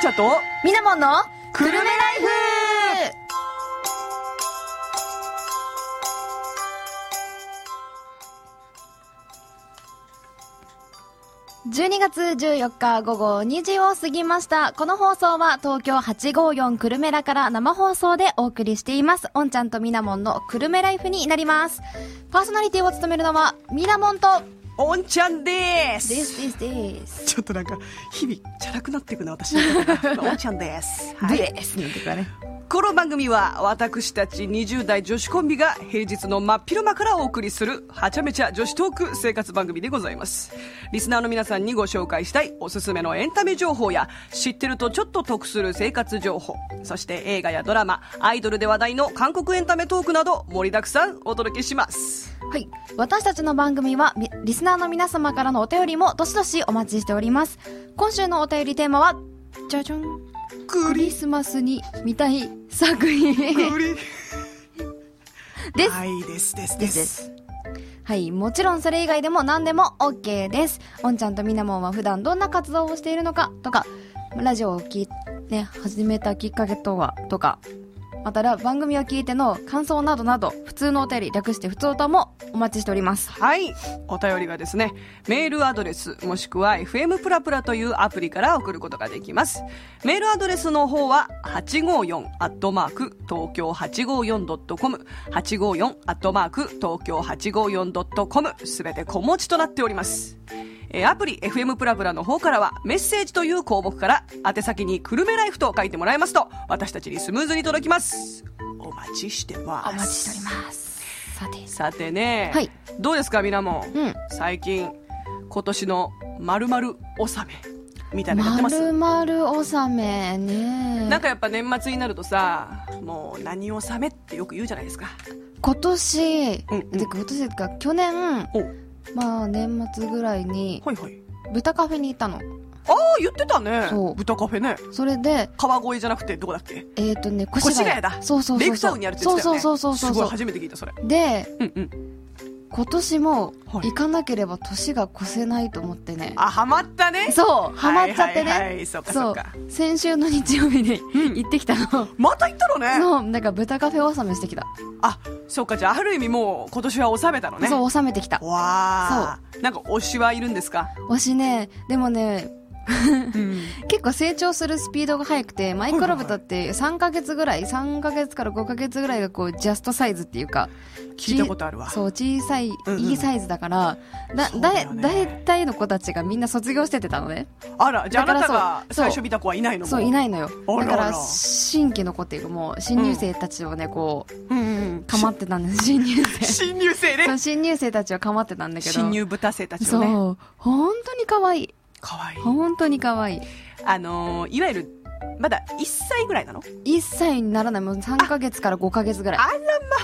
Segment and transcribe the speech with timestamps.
[0.00, 1.08] ちゃんとみなもんの
[1.52, 1.86] くるめライ
[2.20, 2.28] フ
[11.70, 14.72] 12月14日午後2時を過ぎました。
[14.72, 19.28] この放送は東京854くるめらから生放送でお送りしています。
[19.34, 21.82] おんちゃんとみなもんのくるめライフになります。
[22.30, 24.28] パーソナリティを務めるのはみなもんと
[24.80, 26.08] おんちゃんです。
[26.10, 27.26] ですですです。
[27.26, 27.76] ちょっとなんか
[28.12, 29.56] 日々チャラくなっていくな私。
[29.56, 31.38] おんちゃんです、 はい。
[31.38, 32.28] ですなんてかね。
[32.68, 40.52] この番組は私たち20代女子コンビが平日の真っ昼間からお送りするはちゃめちゃ女子トーク生活番組でございます。
[40.92, 52.68] リスナーの皆さんにご紹介したいおすすめのエンタメ情報や知ってるとちょっと得する生活情報そして映画やドラマアイドルで話題の韓国エンタメトークなど盛りだくさんお届けしますはい。
[52.96, 57.58] 私たちの番組は、みリスナーの皆様からのお便りもどしどしお待ちしております。
[57.96, 59.14] 今週のお便りテーマは、
[59.68, 60.04] じゃじゃん。
[60.66, 63.34] クリスマスに見たい作品
[65.76, 65.90] です。
[65.90, 67.32] はいですですでですすです。
[68.04, 68.30] はい。
[68.30, 70.80] もちろんそれ以外でも何でも OK です。
[71.02, 73.84] おんちゃんとみなもんは普段どんな活動をしているのかとか、
[74.36, 75.08] ラジオを聞い
[75.50, 77.58] ね、始めたきっかけとはとか、
[78.28, 83.32] また番組を聞いての感想などなど、普通のお便り、略して普通歌もお待ちしております。
[83.32, 83.74] はい。
[84.06, 84.92] お便りがですね、
[85.28, 89.62] メールアドレス、もしくは FM プラプラというアプリから送ることができます。
[90.04, 100.36] メールアドレスの方は、854アットマーク、東京 854.com、854アットマーク、東京 854.com、すべて小文字となっております。
[100.90, 108.44] えーアプリ FM プラプラの方からはメッセージという項目から宛先にくるめライフと書いてもらえますと私たちにスムーズに届きます。
[108.78, 109.90] お待ちしてます。
[109.90, 110.98] お待ちしております。
[111.38, 111.66] さて。
[111.68, 112.70] さてね、はい。
[112.98, 113.84] どうですかみなも？
[113.86, 114.14] ん、うん。
[114.30, 114.90] 最近
[115.48, 117.54] 今年のまるまる納め
[118.12, 121.06] みたいなのやってままするまる納めね。
[121.08, 125.08] なんかやっぱ年末になるとさもう何納めってよく言うじゃないですか。
[125.60, 126.90] 今年、うんうん。
[126.90, 131.12] で今年か去年おまあ年末ぐらいにはいはい。
[131.52, 132.36] 豚カフェに行ったの。
[132.36, 133.86] ああ言ってたね。
[133.90, 134.14] そう。
[134.14, 134.76] 豚カフェね。
[134.92, 136.86] それで川越じゃなくてどこだっけ？
[136.96, 138.02] えっ、ー、とね越谷。
[138.02, 138.22] だ。
[138.22, 138.58] そうそうそうそう。
[138.60, 139.60] レイクタウンにあるって言ってたよね。
[139.60, 140.14] そうそうそうそうそう。
[140.14, 140.92] すごい初めて聞いたそれ。
[141.04, 141.90] でうんうん
[142.70, 143.88] 今年もはい。
[143.88, 147.32] 行かなければ年が越せないと思ってね、あハマったね。
[147.32, 149.12] そうハマっちゃってね、はいはいはいそうか。
[149.12, 149.34] そう。
[149.34, 151.34] か先週の日曜日にうん。
[151.36, 152.96] 行ってきたの、また行ったのね。
[152.98, 153.30] そう。
[153.32, 154.64] だから豚カフェ納めしてきた、
[155.02, 155.18] あ
[155.48, 155.76] そうか。
[155.76, 157.68] じゃあある意味もう今年は納めたのね。
[157.68, 158.38] そう納めてきた。
[158.38, 159.38] わあ。
[159.60, 160.88] なんか推しはいるんですか？
[161.10, 161.68] 推しね。
[161.88, 162.57] でもねうん
[163.88, 170.68] 結構成長するスピードが速くてマイクロ豚って3ヶ月ぐらい3ヶ月から5ヶ月ぐらいがこうジャストサイズっていうか
[171.18, 171.90] 聞いたことあるわ。
[171.90, 173.00] そう小さい、うんうん。
[173.00, 173.98] いいサイズだから
[174.34, 177.46] だそうだだ大体の子たちがみんな卒業しててたのね。
[177.76, 180.48] あらじゃああなたがそう最初見た子はいないのもそういないのよ。
[180.66, 184.64] だから新規の子っていうかもう新入生たちをねこううんう
[185.00, 186.46] んかまってたんです新入生。
[186.46, 187.24] 新入生ね。
[187.26, 188.92] そう新入生たちをかまってたんだけど。
[188.92, 190.00] 新入豚生たちそう。
[190.00, 191.74] をね本当に可愛い
[192.08, 192.36] かわい。
[192.36, 193.40] い本当に可愛い。
[193.84, 194.94] あのーいわゆる
[195.38, 197.82] まだ1歳ぐらいなの？1歳にならない。
[197.82, 199.40] もう3ヶ月から5ヶ月ぐらい。
[199.40, 199.50] あら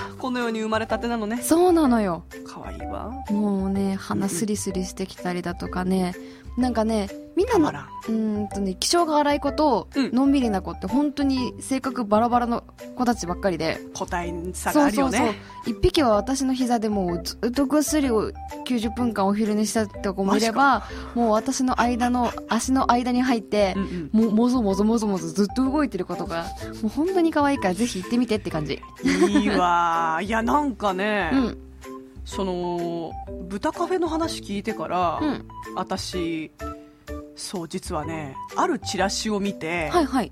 [0.09, 1.41] まこの世に生まれたてなのね。
[1.41, 2.25] そうなのよ。
[2.47, 3.11] かわいいわ。
[3.29, 6.15] もうね鼻スリスリしてきたりだとかね
[6.57, 8.47] なんかねみんなのうーん。
[8.47, 10.11] とね気性が荒い子とうん。
[10.13, 12.63] のんびりな子って本当に性格バラバラの
[12.95, 13.77] 子たちばっかりで。
[13.93, 15.27] 個体差がそあるようそうそう。
[15.33, 15.35] ね
[15.67, 18.31] 一匹は私の膝でもうずっとぐっすりを
[18.67, 24.25] 90分間お昼寝したって子もいればもう私の間の足の間に入ってうんうん。
[24.27, 26.45] ももぞもぞもぞもぞずっと動いてる子とか
[26.81, 28.81] もう本当に可愛いからぜひ行ってみてって感じ。
[29.03, 31.57] いいわいやなんかね、うん
[32.25, 33.11] その
[33.47, 35.47] 豚カフェの話聞いてから、うん。
[35.75, 36.51] 私
[37.35, 40.31] そう実はねあるチラシを見て、はいはい。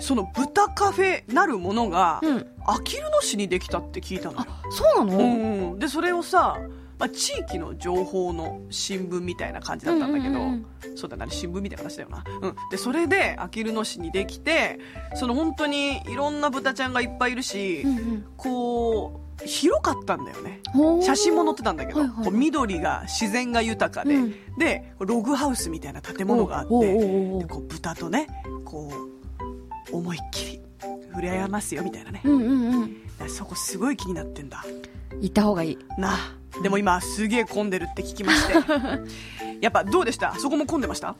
[0.00, 2.46] その豚カフェなるものが、うん。
[2.66, 6.58] あきる野市にできたって聞いたのよ、そうなの、うんうん、でそれをさ、
[6.98, 10.66] まあ、地域の情報の新聞みたいな感じだったんだけど、うんうん
[10.96, 14.78] そうだな新聞みたいな話だよな、うん、でそれであきる野市にできて
[15.16, 18.24] その本当にいろんな豚ちゃんがいっぱいいるし、うんうん。
[18.36, 20.60] こう広かったんだよね。
[21.02, 22.24] 写真も載ってたんだけど、はいはいはい。
[22.26, 24.34] こう緑が自然が豊かで、うん。
[24.58, 28.28] でログハウスみたいな建物があってこう豚とね
[28.64, 28.92] こ
[29.90, 30.60] う思いっきり
[31.10, 33.30] 触れ合いますよみたいなね、うんうんうん。
[33.30, 34.64] そこすごい気になってんだ。
[35.20, 35.78] 行った方がいい。
[35.98, 36.16] なあ。
[36.62, 38.54] でも今すげえ混んでるって聞きまして。
[39.60, 40.34] やっぱどうでした？
[40.38, 41.16] そこも混んでました？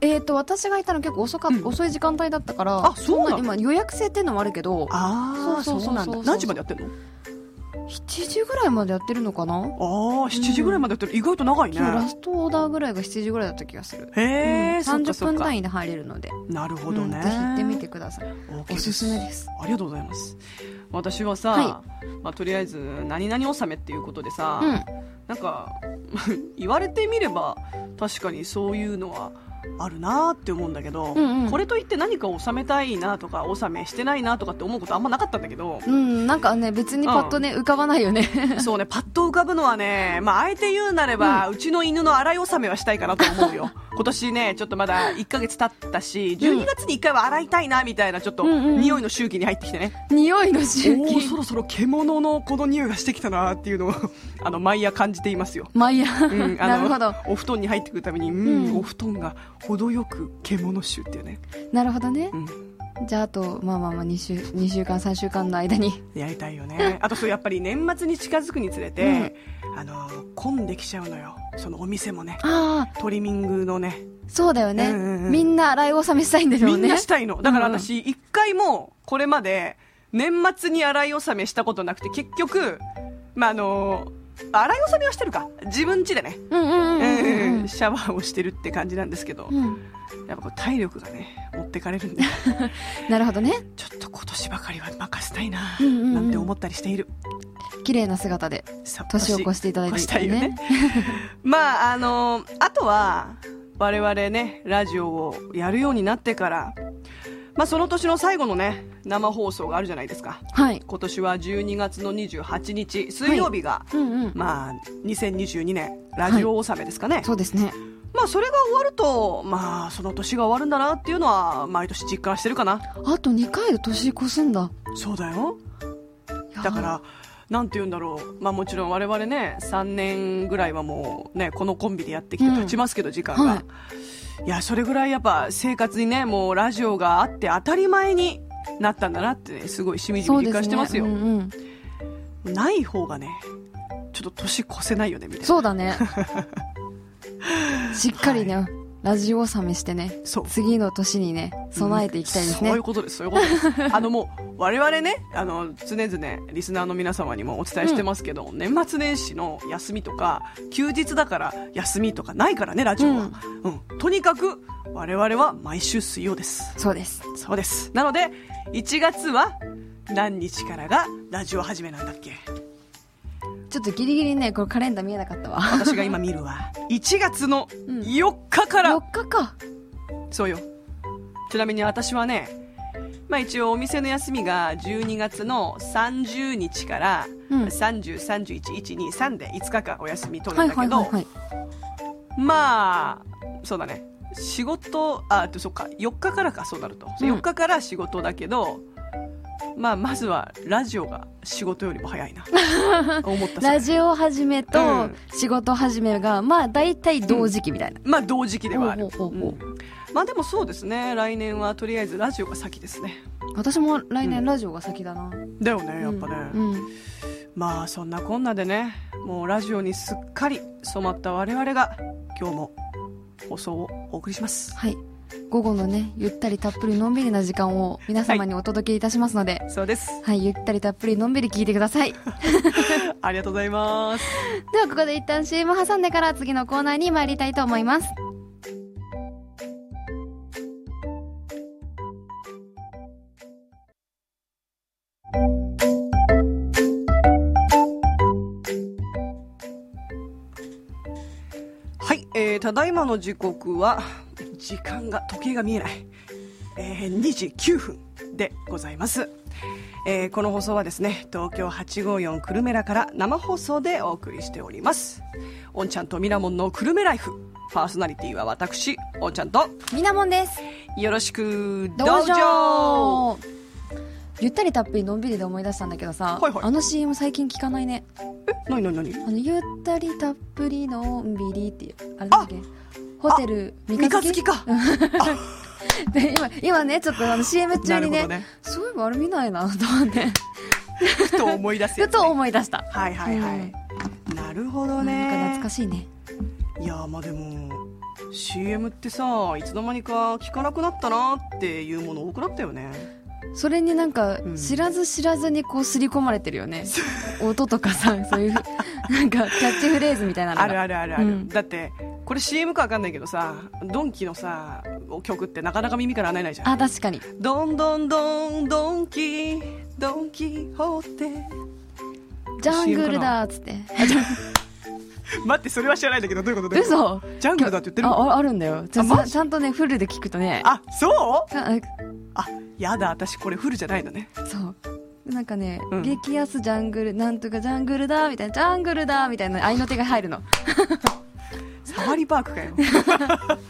[0.00, 1.66] えー、と私がいたの結構遅かっうん。
[1.66, 3.38] 遅い時間帯だったからあそうなの？
[3.38, 5.84] 今予約制っていうのもあるけどああそうそうそう。
[5.86, 6.18] そうなんだ。
[6.22, 6.86] 何時までやってんの？
[7.86, 9.54] 7時ぐらいまでやってるのかな？
[9.54, 14.10] ああ7時ぐらいまでやってる、意外と長いねラストオーダーぐらいが7時ぐらいだった気がする。
[14.16, 16.30] へえ、うん30そっかそっか分単位で入れるので。
[16.48, 18.26] なるほどね、うんぜひ行ってみてください。
[18.70, 19.48] おすすめです。
[19.60, 20.36] ありがとうございます
[20.90, 21.82] 私はさ、は
[22.22, 24.84] まあ、とりあえず何々納めっていうことでさ、うん。
[25.26, 25.70] なんか
[26.56, 27.56] 言われてみれば
[27.98, 29.30] 確かにそういうのは
[29.78, 31.50] あるなって思うんだけど、うんうん。
[31.50, 38.28] これといって何か納めたいなとか納めしてないなとかって思うことあんまなかったんだけどうん、なんかね、別にパッとね、浮かばないよね。
[38.60, 43.70] そうねパッと浮かぶのはね、まあ、あえて言うなれば、うちの犬の洗い納めはしたいかなと思うよ。
[43.98, 48.80] 今年ねちょっとまだ1ヶ月経ったし12月に1回は洗いたいなみたいなちょっとうんうんうん。
[48.80, 51.20] 匂いの周期に入ってきてね、匂いの周期。
[51.22, 51.36] そ。
[51.36, 53.94] ろそろ獣のこの匂いがしてきたなっていうのを
[54.42, 55.68] あの毎夜感じていますよ。
[55.74, 56.06] まあいいや。
[56.20, 57.14] うん、ほど。
[57.26, 58.76] お布団に入ってくるために、うんうん。
[58.78, 61.38] お布団が程よく獣臭っていうね、
[61.72, 62.30] なるほどね。
[62.32, 62.36] う。
[63.04, 66.02] ん、じゃあ、あと、まあまあまあ、2週、2週間、3週間の間に。
[66.14, 66.98] やりたいよね。
[67.02, 69.34] あとそうやっぱり年末に近づくにつれて、
[69.76, 71.36] あの混んできちゃうのよ。
[71.56, 72.38] そのお店もね。
[73.00, 73.98] トリミングのね。
[74.28, 74.88] そうだよね。
[74.90, 75.32] うんうんうん。
[75.32, 76.88] みんな洗い納めしたいんでしょみうんね。
[76.88, 77.40] なしたいの。
[77.42, 77.72] だからうん。
[77.72, 79.76] うん私一回もこれまで
[80.12, 82.78] 年末に洗い納めしたことなくて結局
[83.34, 84.12] まああの
[84.52, 85.48] 洗い納めはしてるか。
[85.66, 86.32] 自分家でね、
[87.68, 89.64] シャワーをしてるって感じなんですけど、うん。
[90.26, 92.22] やっぱこう体力がね持ってかれるんで。
[93.08, 93.52] なるほどね。
[93.76, 97.08] ちょっと今年ばかりは任せたいな、なんて思ったりしている。
[97.84, 98.64] 綺麗な姿で、
[99.10, 100.56] 年を越していただいて越したいよね。
[101.42, 103.36] まああのあとは
[103.78, 106.72] 我々ねラジオをやるようになってから
[107.58, 110.40] まあその年の最後のね生放送があるじゃないですか。
[110.52, 110.80] はい。
[110.86, 114.32] 今年は12月の28日水曜日が、うんうん。
[114.32, 114.74] まあ
[115.04, 117.72] 2022年ラジオ納めですかね、そうですね。
[118.14, 122.80] まあそれが終わるとまあその年が終わるんだなっていうのは毎年実感してるかな。
[123.04, 124.70] あと2回で年越すんだ。
[124.94, 125.58] そうだよ。
[126.62, 127.02] だから、
[127.50, 133.64] なんて言うんだろう、まあ、もちろん我々ね、3年ぐらいはもうね、このコンビでやってきて経ちますけど、時間が、はい
[134.44, 134.48] い。
[134.48, 138.40] や、それぐらいやっぱ生活にね、もうラジオがあって当たり前に
[138.80, 141.04] なったんだなって、ね、すごいしみじみ実感してますよ。
[141.04, 141.50] うん
[142.44, 142.54] うん。
[142.54, 143.28] ない方がね、
[144.12, 145.46] ちょっと年越せないよね、みたいな。
[145.46, 145.94] そうだね。
[147.94, 148.66] しっかりね、
[149.02, 150.10] ラジオ納めしてね。
[150.48, 152.82] 次の年にね、備えていきたいですねそういう。
[152.82, 153.94] ことです、そういうことです。
[153.94, 163.30] あのもう、我々ね、あの、常々、リスナーの皆様にもお伝えしてますけど、年末年始の休みとか、休日だから休みとかないからね、ラジオは。
[163.62, 163.98] うん。
[163.98, 164.62] とにかく、
[164.92, 166.72] 我々は毎週水曜です。
[166.76, 167.22] そうです。
[167.36, 167.90] そうです。
[167.94, 168.30] なので、
[168.72, 169.52] 1月は、
[170.10, 172.32] 何日からがラジオ始めなんだっけ？
[173.70, 175.60] ちょっとギリギリね、これカレンダー見えなかったわ。
[175.60, 176.70] 私が今見るわ。
[176.90, 179.54] 1月のうん4日から、4日か。
[180.30, 180.58] そうよ。
[181.50, 182.48] ちなみに私はね、
[183.28, 191.26] まあ一応お店の休みが12月の30日からうん30、31、1、2、3で5日間お休み取はいるんだけど、はいはいはい。
[192.38, 193.18] まあ、
[193.64, 194.04] そうだね。
[194.34, 197.06] 仕事、あ、そっか、4日からか、そうなると。
[197.06, 198.80] うん4日から仕事だけど、
[199.76, 202.44] まあまずはラジオが仕事よりも早いな。
[203.24, 208.00] 思ったラジオ始めうとん仕事始めが、まあ大体同時期みたいな。
[208.04, 209.08] まあ同時期ではある。
[210.12, 211.14] まあでもそうですね。
[211.14, 213.14] 来年はとりあえずラジオが先ですね。
[213.56, 215.30] 私も来うん年ラジオが先だな。
[215.60, 216.34] だよね、やっぱね。
[216.54, 216.70] うん。
[216.72, 216.88] うん
[217.58, 218.94] まあそんなこんなでね
[219.26, 221.96] もうラジオにすっかり染まった我々が
[222.40, 222.72] 今日も
[223.48, 224.96] 放送をお送りしますはい。
[225.50, 232.14] 午後のね、ゆったりたっぷりのんびりな時間を皆様にお届けいたしますので、そうですはい、ゆったりたっぷりのんびり聞いてください。
[233.20, 234.24] ありがとうございます
[234.72, 238.08] ではここで一旦 CM 挟んでから次のコーナーに参りたいと思います。
[251.98, 254.00] はい、えー、ただいまの時刻は
[254.58, 256.06] 時間が時計が見えない、
[256.76, 257.98] えー、2時9分
[258.36, 259.28] でございます。
[260.06, 265.22] えーこの放送はですね東京854久留米らから生放送でお送りしております。
[265.74, 267.32] おんちゃんとみなもんの久留米ライフ。
[267.70, 270.60] パーソナリティは私おんちゃんとみなもんです。
[270.96, 273.38] よろしくどうぞぞ。
[274.40, 276.64] ゆったりたっぷりのんびりで思い出したんだけどさ、はいはい。
[276.64, 278.04] あの CM 最近聞かないね。
[278.68, 279.14] 何何何？
[279.26, 282.56] あの、ゆったりたっぷりのんびりっていう、あれだっけ？
[283.20, 284.42] ホテル三日月？
[284.42, 284.64] か。
[286.12, 288.46] で今、今ね、ちょっとあの CM 中にね、ね。
[288.62, 290.26] そういえばあれ見ないなと思って、
[291.00, 292.84] ふと思い出すやふつ、ね、と思い出した。
[292.90, 296.06] はいはいはい、なるほどなんねか懐かしいね。
[296.80, 297.68] いやまあでも
[298.32, 303.17] CM ってさいつの間にか聞かなくなったなっていうもの多くなったよね
[303.54, 304.56] それになんかうん。
[304.56, 306.84] 知らず知らずにこう刷り込まれてるよね、
[307.40, 308.52] 音とかさそういう
[309.10, 310.64] なんかキャッチフレーズみたいなのが。
[310.64, 311.48] あるあるあるある、うん。
[311.48, 311.92] だって
[312.24, 313.54] これ CM かわかんないけどさ
[313.84, 314.82] ドンキのさ
[315.22, 316.68] 曲ってなかなか耳から離れないじゃん。
[316.68, 317.20] あ確かに。
[317.40, 319.62] どんどんどんドンキ
[319.98, 321.30] ドンキホーテ。
[322.60, 323.76] ジャングルだっつって。
[325.44, 326.74] 待ってそれは知らないんだけどどういうこと？
[326.74, 327.16] どういうこと？
[327.26, 328.08] 嘘ジャングルだって言ってる？
[328.08, 328.88] あああるんだよ。
[328.88, 329.02] ちゃ
[329.44, 330.62] んとねフルで聞くとね。
[330.64, 331.08] あそ
[331.52, 331.56] う？
[331.56, 331.78] あ
[332.34, 332.46] あ
[332.78, 334.30] やだ私これフルじゃないのね。
[334.46, 334.76] そう。
[335.26, 336.02] なんかね、うん。
[336.02, 340.40] 激安ジャングルなんとかジャングルだみたいなジャングルだみたいな合いの手が入るの。
[341.84, 342.74] サファリパークかよ。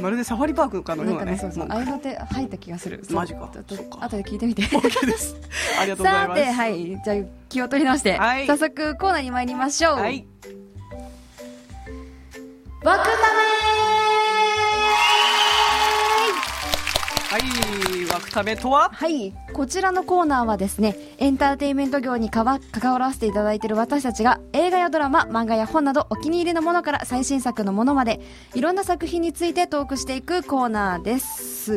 [0.00, 3.02] まるでサファリパークかのなようなねんかねそうそう合いの手入った気がする。
[3.10, 3.50] マジか。
[3.52, 4.62] ちょっと後で聞いてみて。
[4.62, 5.36] OK です。
[5.78, 6.42] ありがとうございさます。
[6.42, 7.00] てはい。
[7.04, 7.16] じゃあ
[7.48, 8.46] 気を取り直して、はい。
[8.46, 10.26] 早速コーナーに参りましょう、はい。
[12.82, 12.98] バ
[17.30, 18.90] はいわくためとは？
[18.92, 22.58] はいこちらのコーナーはですねエンターテインメント業に関わ
[22.98, 28.20] らせていただいている私たちが映画やドラマ漫画や本などお気に入りのものから最新作のものまで
[28.56, 31.70] いろんな作品についてトークしていくコーナーです。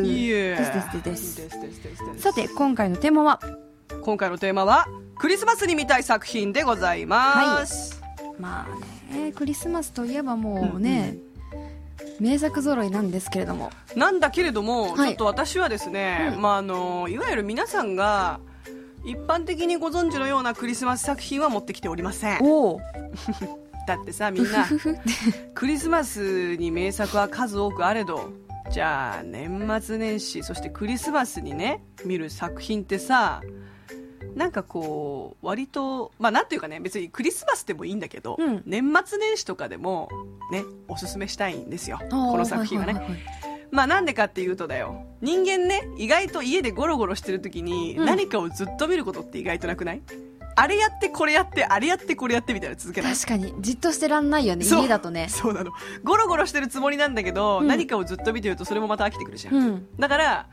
[2.18, 3.40] さて今回のテーマは？
[4.02, 4.88] 今回のテーマは
[5.20, 8.68] クリスマスに見たい作品でございます、はい、ま
[9.12, 11.33] あねクリスマスといえばもうね、うんうん。
[12.20, 13.72] 名作揃いなんですけれども。
[13.96, 15.10] なんだけれども、はい。
[15.10, 16.42] ちょっと私はですね、うん。
[16.42, 18.40] まあ、あのいわゆる皆さんが
[19.06, 22.40] 一般的にご存知のようなクリスマス作品は持ってきておりません。
[23.86, 24.66] だってさみんな
[25.54, 28.32] クリスマスに名作は数多くあれど
[28.72, 33.42] じゃあ年末年始そしてクリスマスにね見る作品ってさ
[34.36, 38.64] なんかこう割とまあなんていうかね別にクリスマスでもいいんだけど、うん。
[38.66, 40.10] 年末年始とかでも
[40.52, 42.00] ねおすすめしたいんですよ。
[42.10, 43.24] この作品はね、いいいい。
[43.72, 45.06] まあなんでかっていうとだよ。
[45.22, 48.06] 人間ね意外と家でゴロゴロしてる時にうん。
[48.06, 50.02] 何かをずっと見ることって意外となくない、
[50.56, 53.14] あれやってこれやってあれやってこれやってみたいなの続けない？
[53.16, 53.54] 確かに。
[53.60, 54.82] じっとしてらんないよねそう。
[54.82, 55.28] 家だとね。
[55.30, 55.72] そうなの。
[56.04, 57.68] ゴロゴロしてるつもりなんだけど、うん。
[57.68, 59.88] 何かをずっと見てるとそれもまた飽きてくるじゃん、うん。
[59.98, 60.48] だから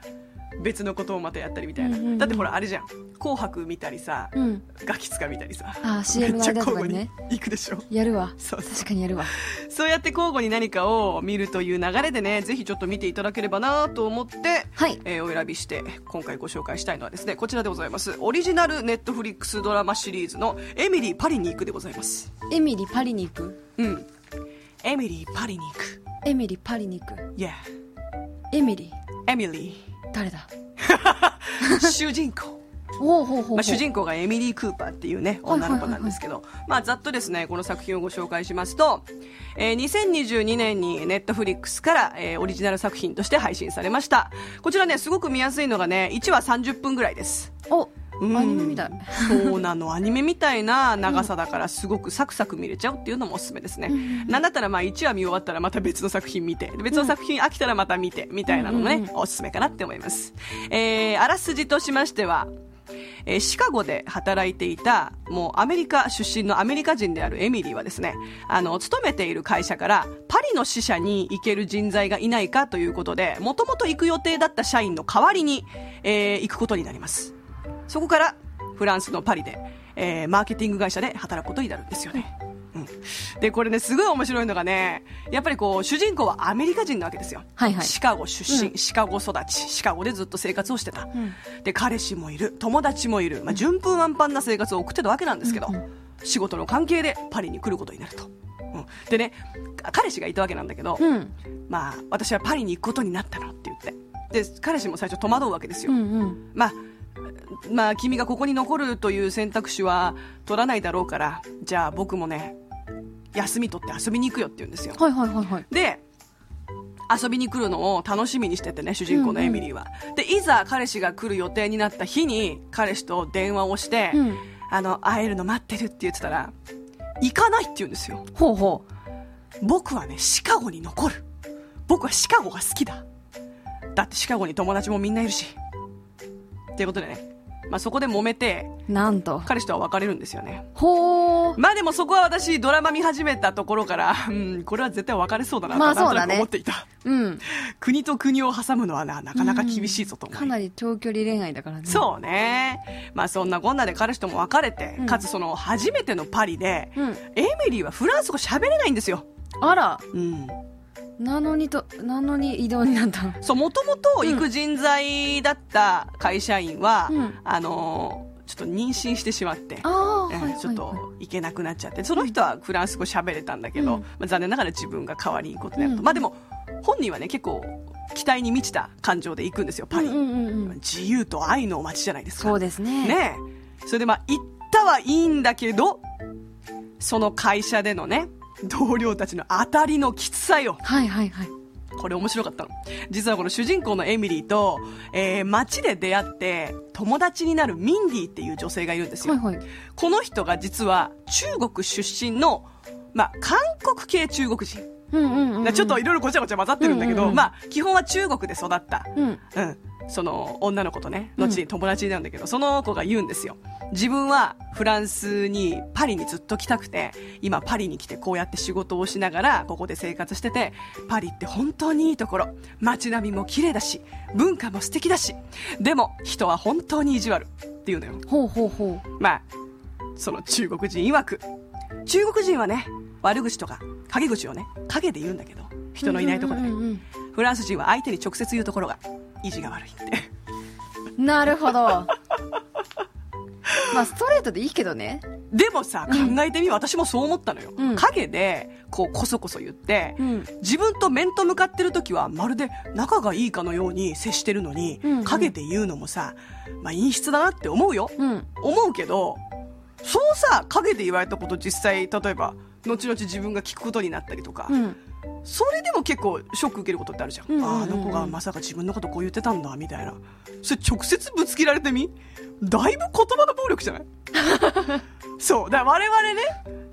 [0.62, 2.19] 別のことをまたやったりみたいな、うんうんうん。
[2.19, 2.87] だってほらあれじゃん
[3.19, 4.62] 「紅白」見たりさうん。
[4.85, 5.75] ガキ使見たりさ。
[5.83, 7.11] あ CM の間とかにね。
[7.30, 7.78] 行くでしょ。
[7.90, 8.33] やるわ。
[8.37, 9.25] そう確かにやるわ。
[9.69, 15.00] そうやって交互に何かを見るという流れでねぜひちょっと見ていただければなと思ってはい。
[15.04, 18.16] えーお選びして今回ご紹介したいのはですねこちらでございます。
[18.19, 22.33] オリジナルネットフリックスドラマシリーズの「エミリー・パリに行く」でございます。
[22.52, 23.62] エミリパリに行く？
[23.78, 24.07] うん。
[24.83, 26.02] エミリー・パリに行く。
[26.26, 27.14] エミリパリに行く。
[27.37, 27.50] Yeah
[28.52, 28.90] エミリ
[29.26, 30.47] エミリ誰だ？
[31.81, 32.61] ー 主人公。
[33.00, 33.57] おおほうほうほう。
[33.57, 39.05] まあ、主人公がエミリー・クーパーっていうね女の子なんですけど、まあ、ざっとですねこの作品をご紹介しますと、
[39.57, 44.31] えー2022年にネットフリックスから、えーオリジナル作品として配信されました。
[44.61, 47.52] こちらねすごく見やすいのがね1話30分ぐらいです
[48.23, 48.91] アニメみたい。
[49.29, 53.91] そうなのアニメみたいな長さだからすごくサクサク見れちゃうっていうのもおすすめですね、
[54.29, 60.35] なんだったらまあ1話見終わったらまた別の作品見てで別の作品飽きたらまた見てみたいなのもね、うんうんおすすめかなって思います、
[60.71, 62.49] えーあらすじとしましては
[63.27, 68.15] えーシカゴで働いていたもうアメリカ出身のアメリカ人であるエミリーはですね
[68.49, 75.65] あの勤めている会社からパリの支社に行ける人材がいないかということでもともと行く予定だった社員の代わりに、
[76.03, 77.35] えー行くことになります
[77.88, 78.35] そこから
[78.76, 79.59] フランスのパリで、
[79.97, 82.26] えーマーケティング会社で働くことになるんですよね。
[82.73, 82.87] うん、
[83.40, 85.02] でこれねすごい面白いのがね
[85.33, 87.85] やっぱりこう主人公はアメリカ人なわけですよ、はいはい。
[87.85, 91.35] シカゴ出身、うシカゴ育ちシカゴでずっと生活をしてた、ん。
[91.64, 95.75] で彼氏もいる友達もいる、まあ、順風満帆な生活を送ってたわけなんですけど、うん。
[95.75, 98.29] うん仕事の関係でパリに来ることになると、う
[98.81, 99.33] ん、でね
[99.76, 101.33] か彼氏がいたわけなんだけど、うん。
[101.69, 103.95] まあ私はパリに行くことになったのって言って。
[104.31, 106.50] で彼氏も最初戸惑うわけですよ、うんうん。
[106.55, 106.73] まあ、
[107.73, 110.15] まあ、君がここに残るという選択肢は
[110.47, 112.57] 取らないだろうから、じゃあ僕もね、
[113.35, 114.95] 休み取って遊びに行くよって言うんですよ。
[114.99, 116.00] はいはいはいはいで、
[117.23, 119.87] 遊びに来るのを楽しみにしててね、主人公のエミリーは。
[120.17, 124.37] で、いざ彼氏が来る予定になった日に、彼氏と電話をして、うん
[124.73, 126.53] あの、会えるの待ってるって言ってたら、
[127.21, 128.25] 行かないって言うんですよ。
[128.35, 128.85] ほうほ
[129.62, 131.25] 僕はね、シカゴに残る。
[131.89, 133.05] 僕はシカゴが好きだ。
[133.97, 135.57] だってシカゴに友達もみんないるし。
[136.80, 137.18] っていうことでね、
[137.68, 140.64] まあ、そこで揉めて、うなんと彼氏とは別れるんですよね。
[140.72, 146.87] ほうまあでもそこは私ドラマ見始めたところから、うん、これは絶対別れそうだなと、なんとなくまあそうだね思っていた。
[147.04, 147.38] うん
[147.80, 150.38] 国と国を挟むのはな、なかなか厳しいぞと思い。
[150.38, 153.12] かなり長距離恋愛だからねそうね。
[153.12, 159.26] まあそんなこんなで彼氏とも別れて、うんかつその初めてのパリで、うんエミリーはフランス語喋れないんですよ。
[159.60, 160.46] あらうん。
[161.21, 163.23] なのにとなのに異動になった。
[163.25, 167.35] のそうもともと行く人材だった会社員は、うん。
[167.45, 174.00] あのーちょっと妊娠してしまってああ、はいちょっと行けなくなっちゃってその人はフランス語喋れたんだけど、うん。
[174.00, 176.05] まあ、残念ながら自分が代わりに行くことになると、うん。
[176.05, 176.35] まあでも
[176.83, 177.62] 本人はね結構
[178.15, 180.75] 期待に満ちた感情で行くんですよパリ、うんうんうんうん。
[180.75, 182.49] 自由と愛の街じゃないですか。
[182.49, 183.07] そうですね。
[183.07, 183.37] ね
[183.85, 183.87] え。
[183.87, 186.00] それでまあ行ったはいいんだけど
[186.99, 188.29] その会社でのね
[188.64, 190.79] 同僚たちの当たりのきつさよ。
[190.83, 191.49] はいはいはい。
[191.99, 192.71] これ面白かったの。
[193.11, 194.79] 実はこの主人公のエミリーと、
[195.12, 199.67] えー街で出会って友達になるミンディっていう女性がいるんですよ、はいはい。
[199.97, 202.67] この人が実は中国出身の、
[203.12, 204.81] まあ、韓国系中国人、
[205.12, 205.73] うんうんうんうん。
[205.73, 207.37] ちょっといろいろごちゃごちゃ混ざってるんだけど、うんうんうん。
[207.37, 209.25] まあ、基本は中国で育った、うん。
[209.25, 209.38] うん、
[210.09, 213.57] その女の子とね後に友達になるんだけど、その子が言うんですよ。
[213.92, 217.11] 自分はフランスにパリにずっと来たくて
[217.42, 220.73] 今パリに来てこうやって仕事をしながらここで生活してて
[221.09, 222.49] パリって本当にいいところ。
[222.80, 224.00] 街並みも綺麗だし
[224.35, 225.35] 文化も素敵だし
[225.80, 228.14] でも人は本当に意地悪っていうのよ。
[228.26, 229.42] ほうほうほまあ
[230.16, 231.40] その中国人曰く。
[232.07, 232.87] 中国人はね
[233.23, 237.00] 悪口とか陰口をね陰で言うんだけどう人のいないところで、うんうんうん。
[237.33, 238.99] フランス人は相手に直接言うところが
[239.42, 240.04] 意地が悪いって。
[240.04, 240.40] うん
[241.20, 242.06] なるほど。
[243.94, 245.20] まあストレートでいいけどね。
[245.52, 247.97] でもさ考えてみ、私もそう思ったのよ、うん。
[247.97, 250.47] 陰でこうこそこそ言って、うん。
[250.62, 255.25] 自分と面と向かってる時はまるで仲がいいかのように接してるのに、うんうん。
[255.25, 256.35] 陰で言うのもさ、
[256.82, 258.11] まあ、陰湿だなって思うよ。
[258.16, 258.47] うん。
[258.62, 259.37] 思うけど
[260.02, 262.54] そうさ陰で言われたこと実際例えば
[262.87, 264.96] 後々自分が聞くことになったりとか、うん。
[265.44, 267.76] それでも結構ショック受けることってあるじゃん,、うんうんうんうん。
[267.76, 270.14] あああの子がまさか自分のことこう言ってたんだみたいな。
[270.62, 272.10] それ直接ぶつけられてみ。
[272.62, 274.04] だいぶ言葉の暴力じゃない？
[275.38, 275.70] そう。
[275.70, 276.40] だから我々ね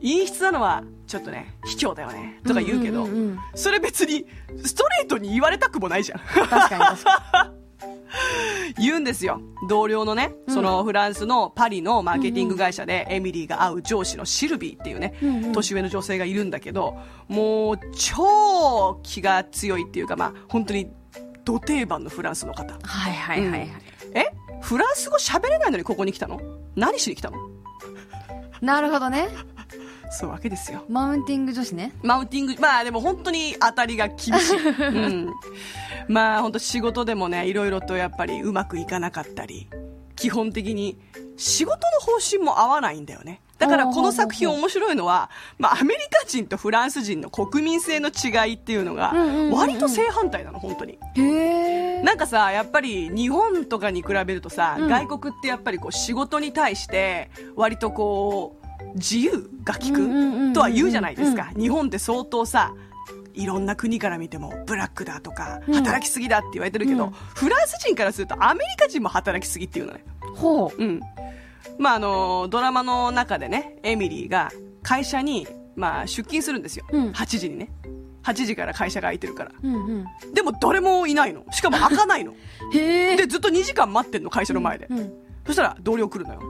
[0.01, 2.39] 陰湿なのはちょっとね卑怯だよね。
[2.45, 3.39] とか言うけど、んんんん。
[3.55, 4.25] それ別に
[4.63, 6.19] ストレートに言われたくもないじゃん。
[6.19, 7.51] 確かに確か
[8.79, 9.41] 言うんですよ。
[9.69, 15.51] 同僚のねそのフランスのパリのマーケティング会社でエミリーが会う上司のシルビーっていうね、うんうん。
[15.51, 16.97] 年上の女性がいるんだけど
[17.27, 20.89] もう超気が強いっていうかまあ本当に
[21.43, 22.63] 土定番のフランスの方。
[22.75, 23.69] にはいはいはいはい、
[24.13, 24.25] え？
[24.61, 26.39] フランス語喋れないのにここに来たの？
[26.75, 27.37] 何しに来たの？
[28.61, 29.29] なるほどね。
[30.09, 30.85] そうわけですよ。
[30.89, 31.93] マウンティング女子ね。
[32.01, 35.33] マウンティングまあでも本当に当たりが厳しい、 うん、
[36.09, 39.69] まあ本当仕事でもねいろいろとやっぱりうまくいかなかったり
[40.15, 40.97] 基本的に
[41.37, 43.41] 仕事の方針も合わないんだよね。
[43.57, 49.15] だからこの作品面白いのは、まあ、アメリカ人とフランス人の国民性の違いっていうのが
[49.51, 50.99] 割と正反対なの本当に。
[52.03, 54.87] なんかさやっぱり日本とかに比べるとさ、うん。
[54.87, 62.73] 外国ってやっぱりこう仕事に対して割とこう自由が利くとは言うじゃないですか、日本って相当さ
[63.37, 65.73] いろんな国から見てもブラックだとかうん。
[65.75, 67.11] 働きすぎだって言われてるけど、うん。
[67.11, 70.03] フランス人からするとアメリカ人も働きすぎっていうのね。
[70.35, 70.83] ほう。
[70.83, 71.01] うん。
[71.77, 74.51] まああのドラマの中でねエミリーが
[74.83, 77.09] 会社に、まあ、出勤するんですよ、うん。
[77.11, 77.69] 8時にね。
[78.23, 79.51] 8時から会社が開いてるから。
[79.63, 80.05] うんうん。
[80.33, 81.45] でも誰もいないの。
[81.51, 82.33] しかも開かないの。
[82.73, 83.15] へえ。
[83.15, 85.13] でずっと2時間待ってんの会社の前で、うん
[85.45, 86.41] そしたら同僚来るのよ。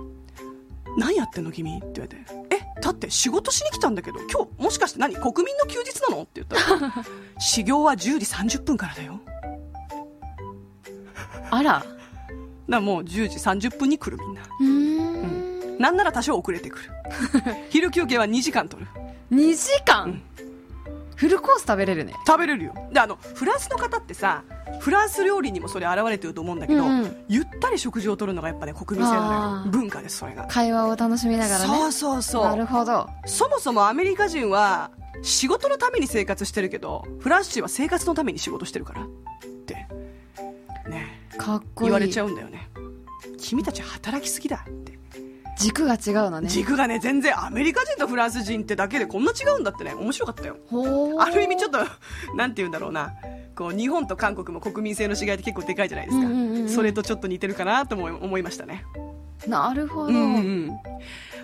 [0.97, 1.78] 何やってんの君？
[1.78, 2.15] って言われて。
[2.32, 2.37] え
[2.82, 6.24] だって仕事しに来たんだけど今日もしかして何国民の休日なの？
[6.24, 6.56] って言った
[6.88, 6.94] ら
[7.40, 9.20] 始業は10時30分からだよ。
[11.50, 11.86] あら。
[12.70, 13.38] だもう10時
[13.70, 14.42] 30分に来るみんな。
[14.42, 15.78] うーん。
[15.80, 16.84] なんなら多少遅れてくる。
[17.70, 18.90] 昼休憩は2時間取る。
[19.32, 20.22] 2時間、うん
[21.17, 22.13] フルコース食べれるね。
[22.25, 22.73] 食べれるよ。
[22.93, 24.43] であのフランスの方ってさ
[24.80, 27.25] フランス料理にもそれ現れてると思うんだけど、うんうん。
[27.27, 30.45] ゆったり食事をとるのがやっぱね国民性なの文化ですそれが。
[30.45, 31.65] 会話を楽しみながらね。
[31.65, 32.43] そうそうそう。
[32.43, 33.10] なるほど。
[33.25, 34.91] そもそもアメリカ人は
[35.23, 39.08] 仕事のために生活してるけどフランス人は生活のために仕事してるからっ
[39.65, 39.88] て。
[40.88, 41.30] ね。
[41.38, 41.89] かっこいい。
[41.89, 42.69] 言われちゃうんだよね。
[43.39, 44.97] 君たち働きすぎだって
[45.58, 46.50] 軸が違うのね。
[46.50, 49.93] 軸がね全然アメリカ人とフランス人ってだけでこんな違うんだってね。
[49.93, 50.58] 面白かったよ。
[51.20, 51.80] ある意味ちょっと
[52.36, 53.13] なんて言うんだろうな。
[53.56, 56.70] こう日本と韓国も国民性の違いって結構でかいじゃないですか、うんうんうんうん。
[56.70, 58.84] それとちょっと似てるかなとも思いましたね。
[59.48, 60.78] なるほど、うんうん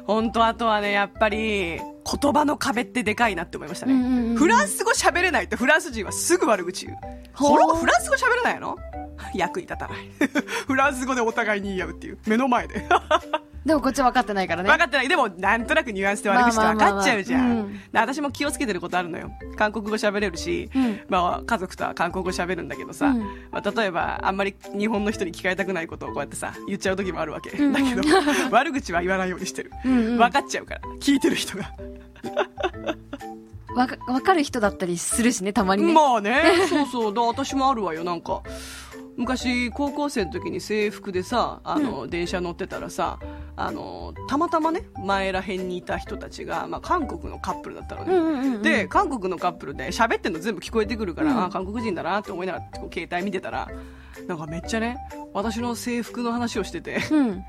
[0.05, 6.97] 本当あとはねやっぱり言葉の壁ってでかいなって思いましたね、うんうんうんフランス語喋れないとフランス人はすぐ悪口言う。
[7.33, 8.75] この子フランス語喋れないの？
[9.33, 9.97] 役に立たない。
[10.67, 12.17] フランス語でお互いに言い合うっていう。
[12.27, 12.85] 目の前で
[13.65, 14.69] でもこっち分かってないからね。
[14.69, 15.07] 分かってない。
[15.07, 19.31] でもなんとなくニュアンスで悪口って分かっちゃうじゃん、私も気をつけてることあるのよ。
[19.55, 20.99] 韓国語喋れるし、うん。
[21.07, 23.19] まあ、家族とは韓国語喋るんだけどさ、うん。
[23.51, 27.73] まあ、例えばあんまり日本の人に聞かれたくないことをこうやってさ言っちゃう時もあるわけ、んうん。
[27.73, 28.01] だけど
[28.51, 30.17] 悪口は言わないようにしてる、うんうん。
[30.17, 30.81] 分かっちゃうから。
[30.99, 31.71] 聞いてる人が。
[33.75, 35.93] わか、る人だったりするしね、たまにね。
[35.93, 37.13] まあね、 そうそう。
[37.13, 38.41] だ私もあるわよ、なんか。
[39.17, 43.19] 昔、高校生の時に制服でさ、あの、電車乗ってたらさ、
[43.55, 48.13] あの、たまたまね、前ら辺にいた人たちが、まあ、韓国のカップルだったのね。
[48.15, 53.67] うんうんうんうんで、韓国のカップルで喋ってんの全部聞こえてくるから、うんあ、韓国人だなって思いながら、携帯見てたら、
[54.27, 54.97] なんかめっちゃね、
[55.33, 57.43] 私の制服の話をしてて、 いや、うん。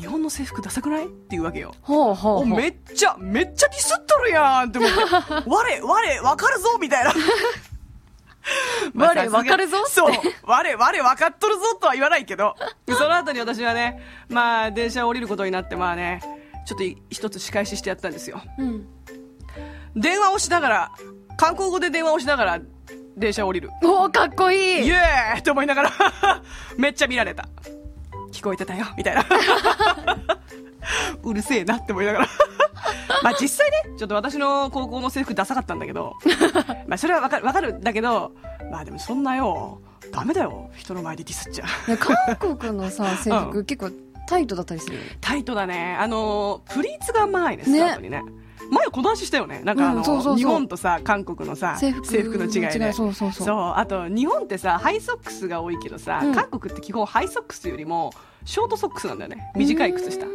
[0.00, 1.06] 日本の制服ダサくない？
[1.06, 1.74] っていうわけよ。
[1.82, 4.96] ほうほうめっちゃ、めっちゃディスっとるやんって思って、
[5.50, 7.12] 我、我、わかるぞみたいな。
[8.92, 10.14] まあ我さすがわかるぞ そう。
[10.42, 12.54] 我、我、わかっとるぞとは言わないけど、
[12.88, 16.20] その後に私はね、まあ、電車を降りることになって、まあね、
[16.66, 18.40] ちょっと一つ仕返ししてやったんですよ。
[18.58, 18.86] うん。
[19.96, 20.90] 電話をしながら、
[21.36, 22.60] 韓国語で電話をしながら、
[23.16, 23.70] 電車を降りる。
[23.82, 25.90] おー、かっこいいイエーイって思いながら、
[26.76, 27.48] めっちゃ見られた。
[28.32, 29.24] 聞こえてたよ、みたいな。
[31.22, 32.28] うるせえなって思いながら。
[33.22, 36.14] まあ実際ね、ちょっと私の高校の制服ダサかったんだけど、
[36.86, 38.32] まあそれはわかる、わかるんだけど、
[38.70, 39.80] まあでもそんなよ、
[40.12, 41.64] ダメだよ、人の前でディスっちゃ。
[41.88, 43.92] ね韓国のさ、制服、う結構
[44.26, 44.98] タイトだったりする。
[45.20, 45.96] タイトだね。
[45.98, 48.22] あの、プリーツがあんまないね、スねカートにね。
[48.70, 49.60] 前この話したよね。
[49.64, 52.92] なんかあの、う日本とさ、韓国のさ、制服の違いで。
[52.92, 53.46] そうそうそう。
[53.46, 58.12] そうあと日本ってさハイソックスが多いけどさ、うん韓国って基本ハイソックスよりも
[58.44, 59.50] ショートソックスなんだよね。
[59.54, 60.26] 短い靴下。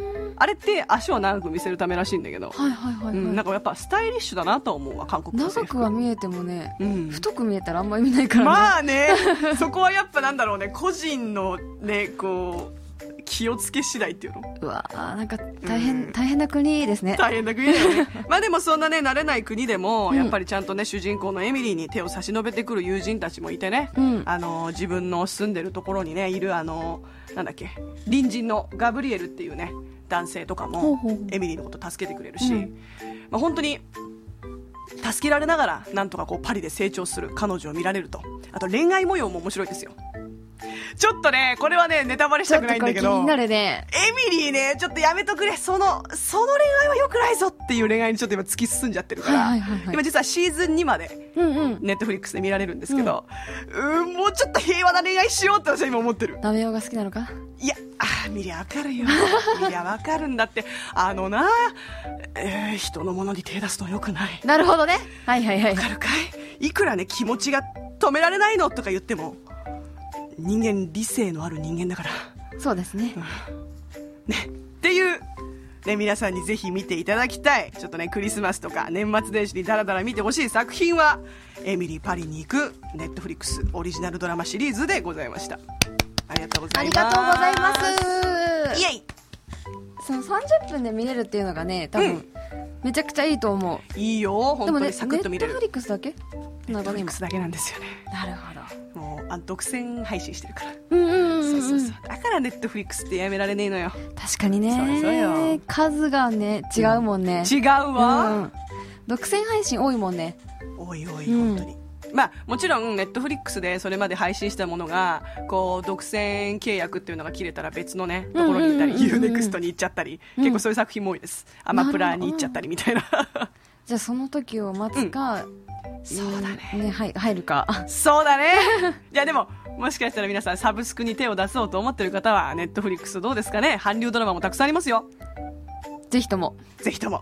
[0.42, 3.14] あれって足を長く見せるためらしいんだけど、はいはいはいはい。
[3.14, 7.10] うん、なんかやっぱスタイリッシュだなと思うわ韓国の制長服くは見えてもね、うん。
[7.10, 8.46] 太く見えたらあんまり見ないからね。
[8.46, 9.10] まあね
[9.60, 12.80] そこはやっぱなんだろうね個人のねこう
[13.26, 14.42] 気をつけ次第っていうの。
[14.62, 16.12] うわーなんか大変、うん。
[16.14, 17.18] 大変な国ですね。
[17.20, 18.08] 大変な国だよね。
[18.30, 20.16] まあでもそんなね慣れない国でも、うん。
[20.16, 24.24] やっぱりちゃんとね主人公のエミリーに手を差し伸べてくる友人たちもいてね、うん。
[24.26, 27.02] あの自分の住んでるところにねいるあの
[27.40, 27.70] なんだっけ？
[28.04, 29.72] 隣人のガブリエルっていうね
[30.10, 31.00] 男性とかも
[31.32, 32.78] エミリーのこと助けてくれるし、うん。
[33.30, 33.80] まあ、本当に
[35.02, 38.22] 助けられながらなんとかこうパリで成長する彼女を見られると。
[38.52, 39.92] あと恋愛模様も面白いですよ
[40.98, 43.88] ちょっとねこれはねネタバレしたくないんだけど気になるね。
[43.94, 45.56] エミリーね、ちょっとやめとくれ。
[45.58, 51.30] その、その恋愛は良くないぞっていう恋愛にちょっと今突き進んじゃってるから、はいはいはいはい今実はシーズン2まで。
[51.40, 53.26] ネットフリックスで見られるんですけど、
[53.70, 56.38] うーん、もうちょっと平和な恋愛しようって私は今思ってる。
[56.42, 57.30] ダメ男が好きなのか？
[57.60, 59.06] いや、あー見りゃわかるよ。
[59.62, 60.66] 見りゃわかるんだって。
[60.94, 61.48] あのな、
[62.36, 64.42] えー人のものに手出すの良くない。
[64.44, 64.98] なるほどね。
[65.26, 65.82] はいはいはいわ。
[65.82, 66.08] かるか
[66.60, 66.68] い？
[66.68, 67.62] いくらね、気持ちが
[68.00, 69.36] 止められないのとか言っても、
[70.40, 72.10] 人間理性のある人間だから。
[72.60, 73.14] そうですね。
[74.28, 74.50] ね、っ
[74.82, 75.20] ていう、
[75.86, 81.20] ね、皆さんにぜひ見ていただきたい、ちょっとね、クリスマスとか年末年始にダラダラ見てほしい作品は、
[81.64, 85.60] エミリー・パリに行く、ネットフリックスオリジナルドラマシリーズでございました。
[86.28, 87.00] ありがとうございます。
[87.00, 87.74] ありがとうございま
[88.76, 88.82] す。
[88.82, 89.19] イエイ
[90.06, 92.26] その30分で見れるっていうのがね、多分、うん
[92.82, 94.00] めちゃくちゃいいと思う。
[94.00, 95.52] いいよ、本当にネサクッと見れる。
[95.52, 96.16] ットフリックスだけ？
[96.70, 97.12] ネットフリック。
[97.12, 97.88] スだけなんですよね。
[98.06, 98.54] なるほ
[98.96, 99.02] ど。
[99.02, 100.72] もう、あ独占配信してるから。
[100.92, 101.62] うんうんうん、うん。
[101.62, 101.92] そうそうそう。
[102.08, 103.92] だからネットフリックスってやめられねえのよ。
[104.16, 104.72] 確かにね。
[104.72, 107.44] そうそうよ数がね、違うもんね。
[107.52, 108.30] 違うわ。
[108.30, 108.52] うん。
[109.08, 110.38] 独占配信多いもんね。
[110.78, 111.79] おいおい、うん本当に。
[112.14, 121.46] まあ、もちろん、ネットフリックスでそれまで配信したものが、こう、独占契約っていうのが切れたら別のね、ところに行ったり、うんうんうんうん UNEXT に行っちゃったり、うん結構そういう作品も多いです。
[121.64, 123.04] アマプラに行っちゃったりみたいな。
[123.86, 125.46] じゃあその時を待つか、
[126.04, 126.60] そうだね。
[126.74, 127.68] ね、はい、入るか。
[127.88, 128.54] そうだね。
[129.12, 133.80] いや、でも、もしかしたら皆さんサブスクに手を出そうと思ってる方は、ネットフリックスどうですかね？
[133.82, 135.06] 韓流ドラマもたくさんありますよ。
[136.10, 136.56] ぜひとも。
[136.78, 137.22] ぜひとも。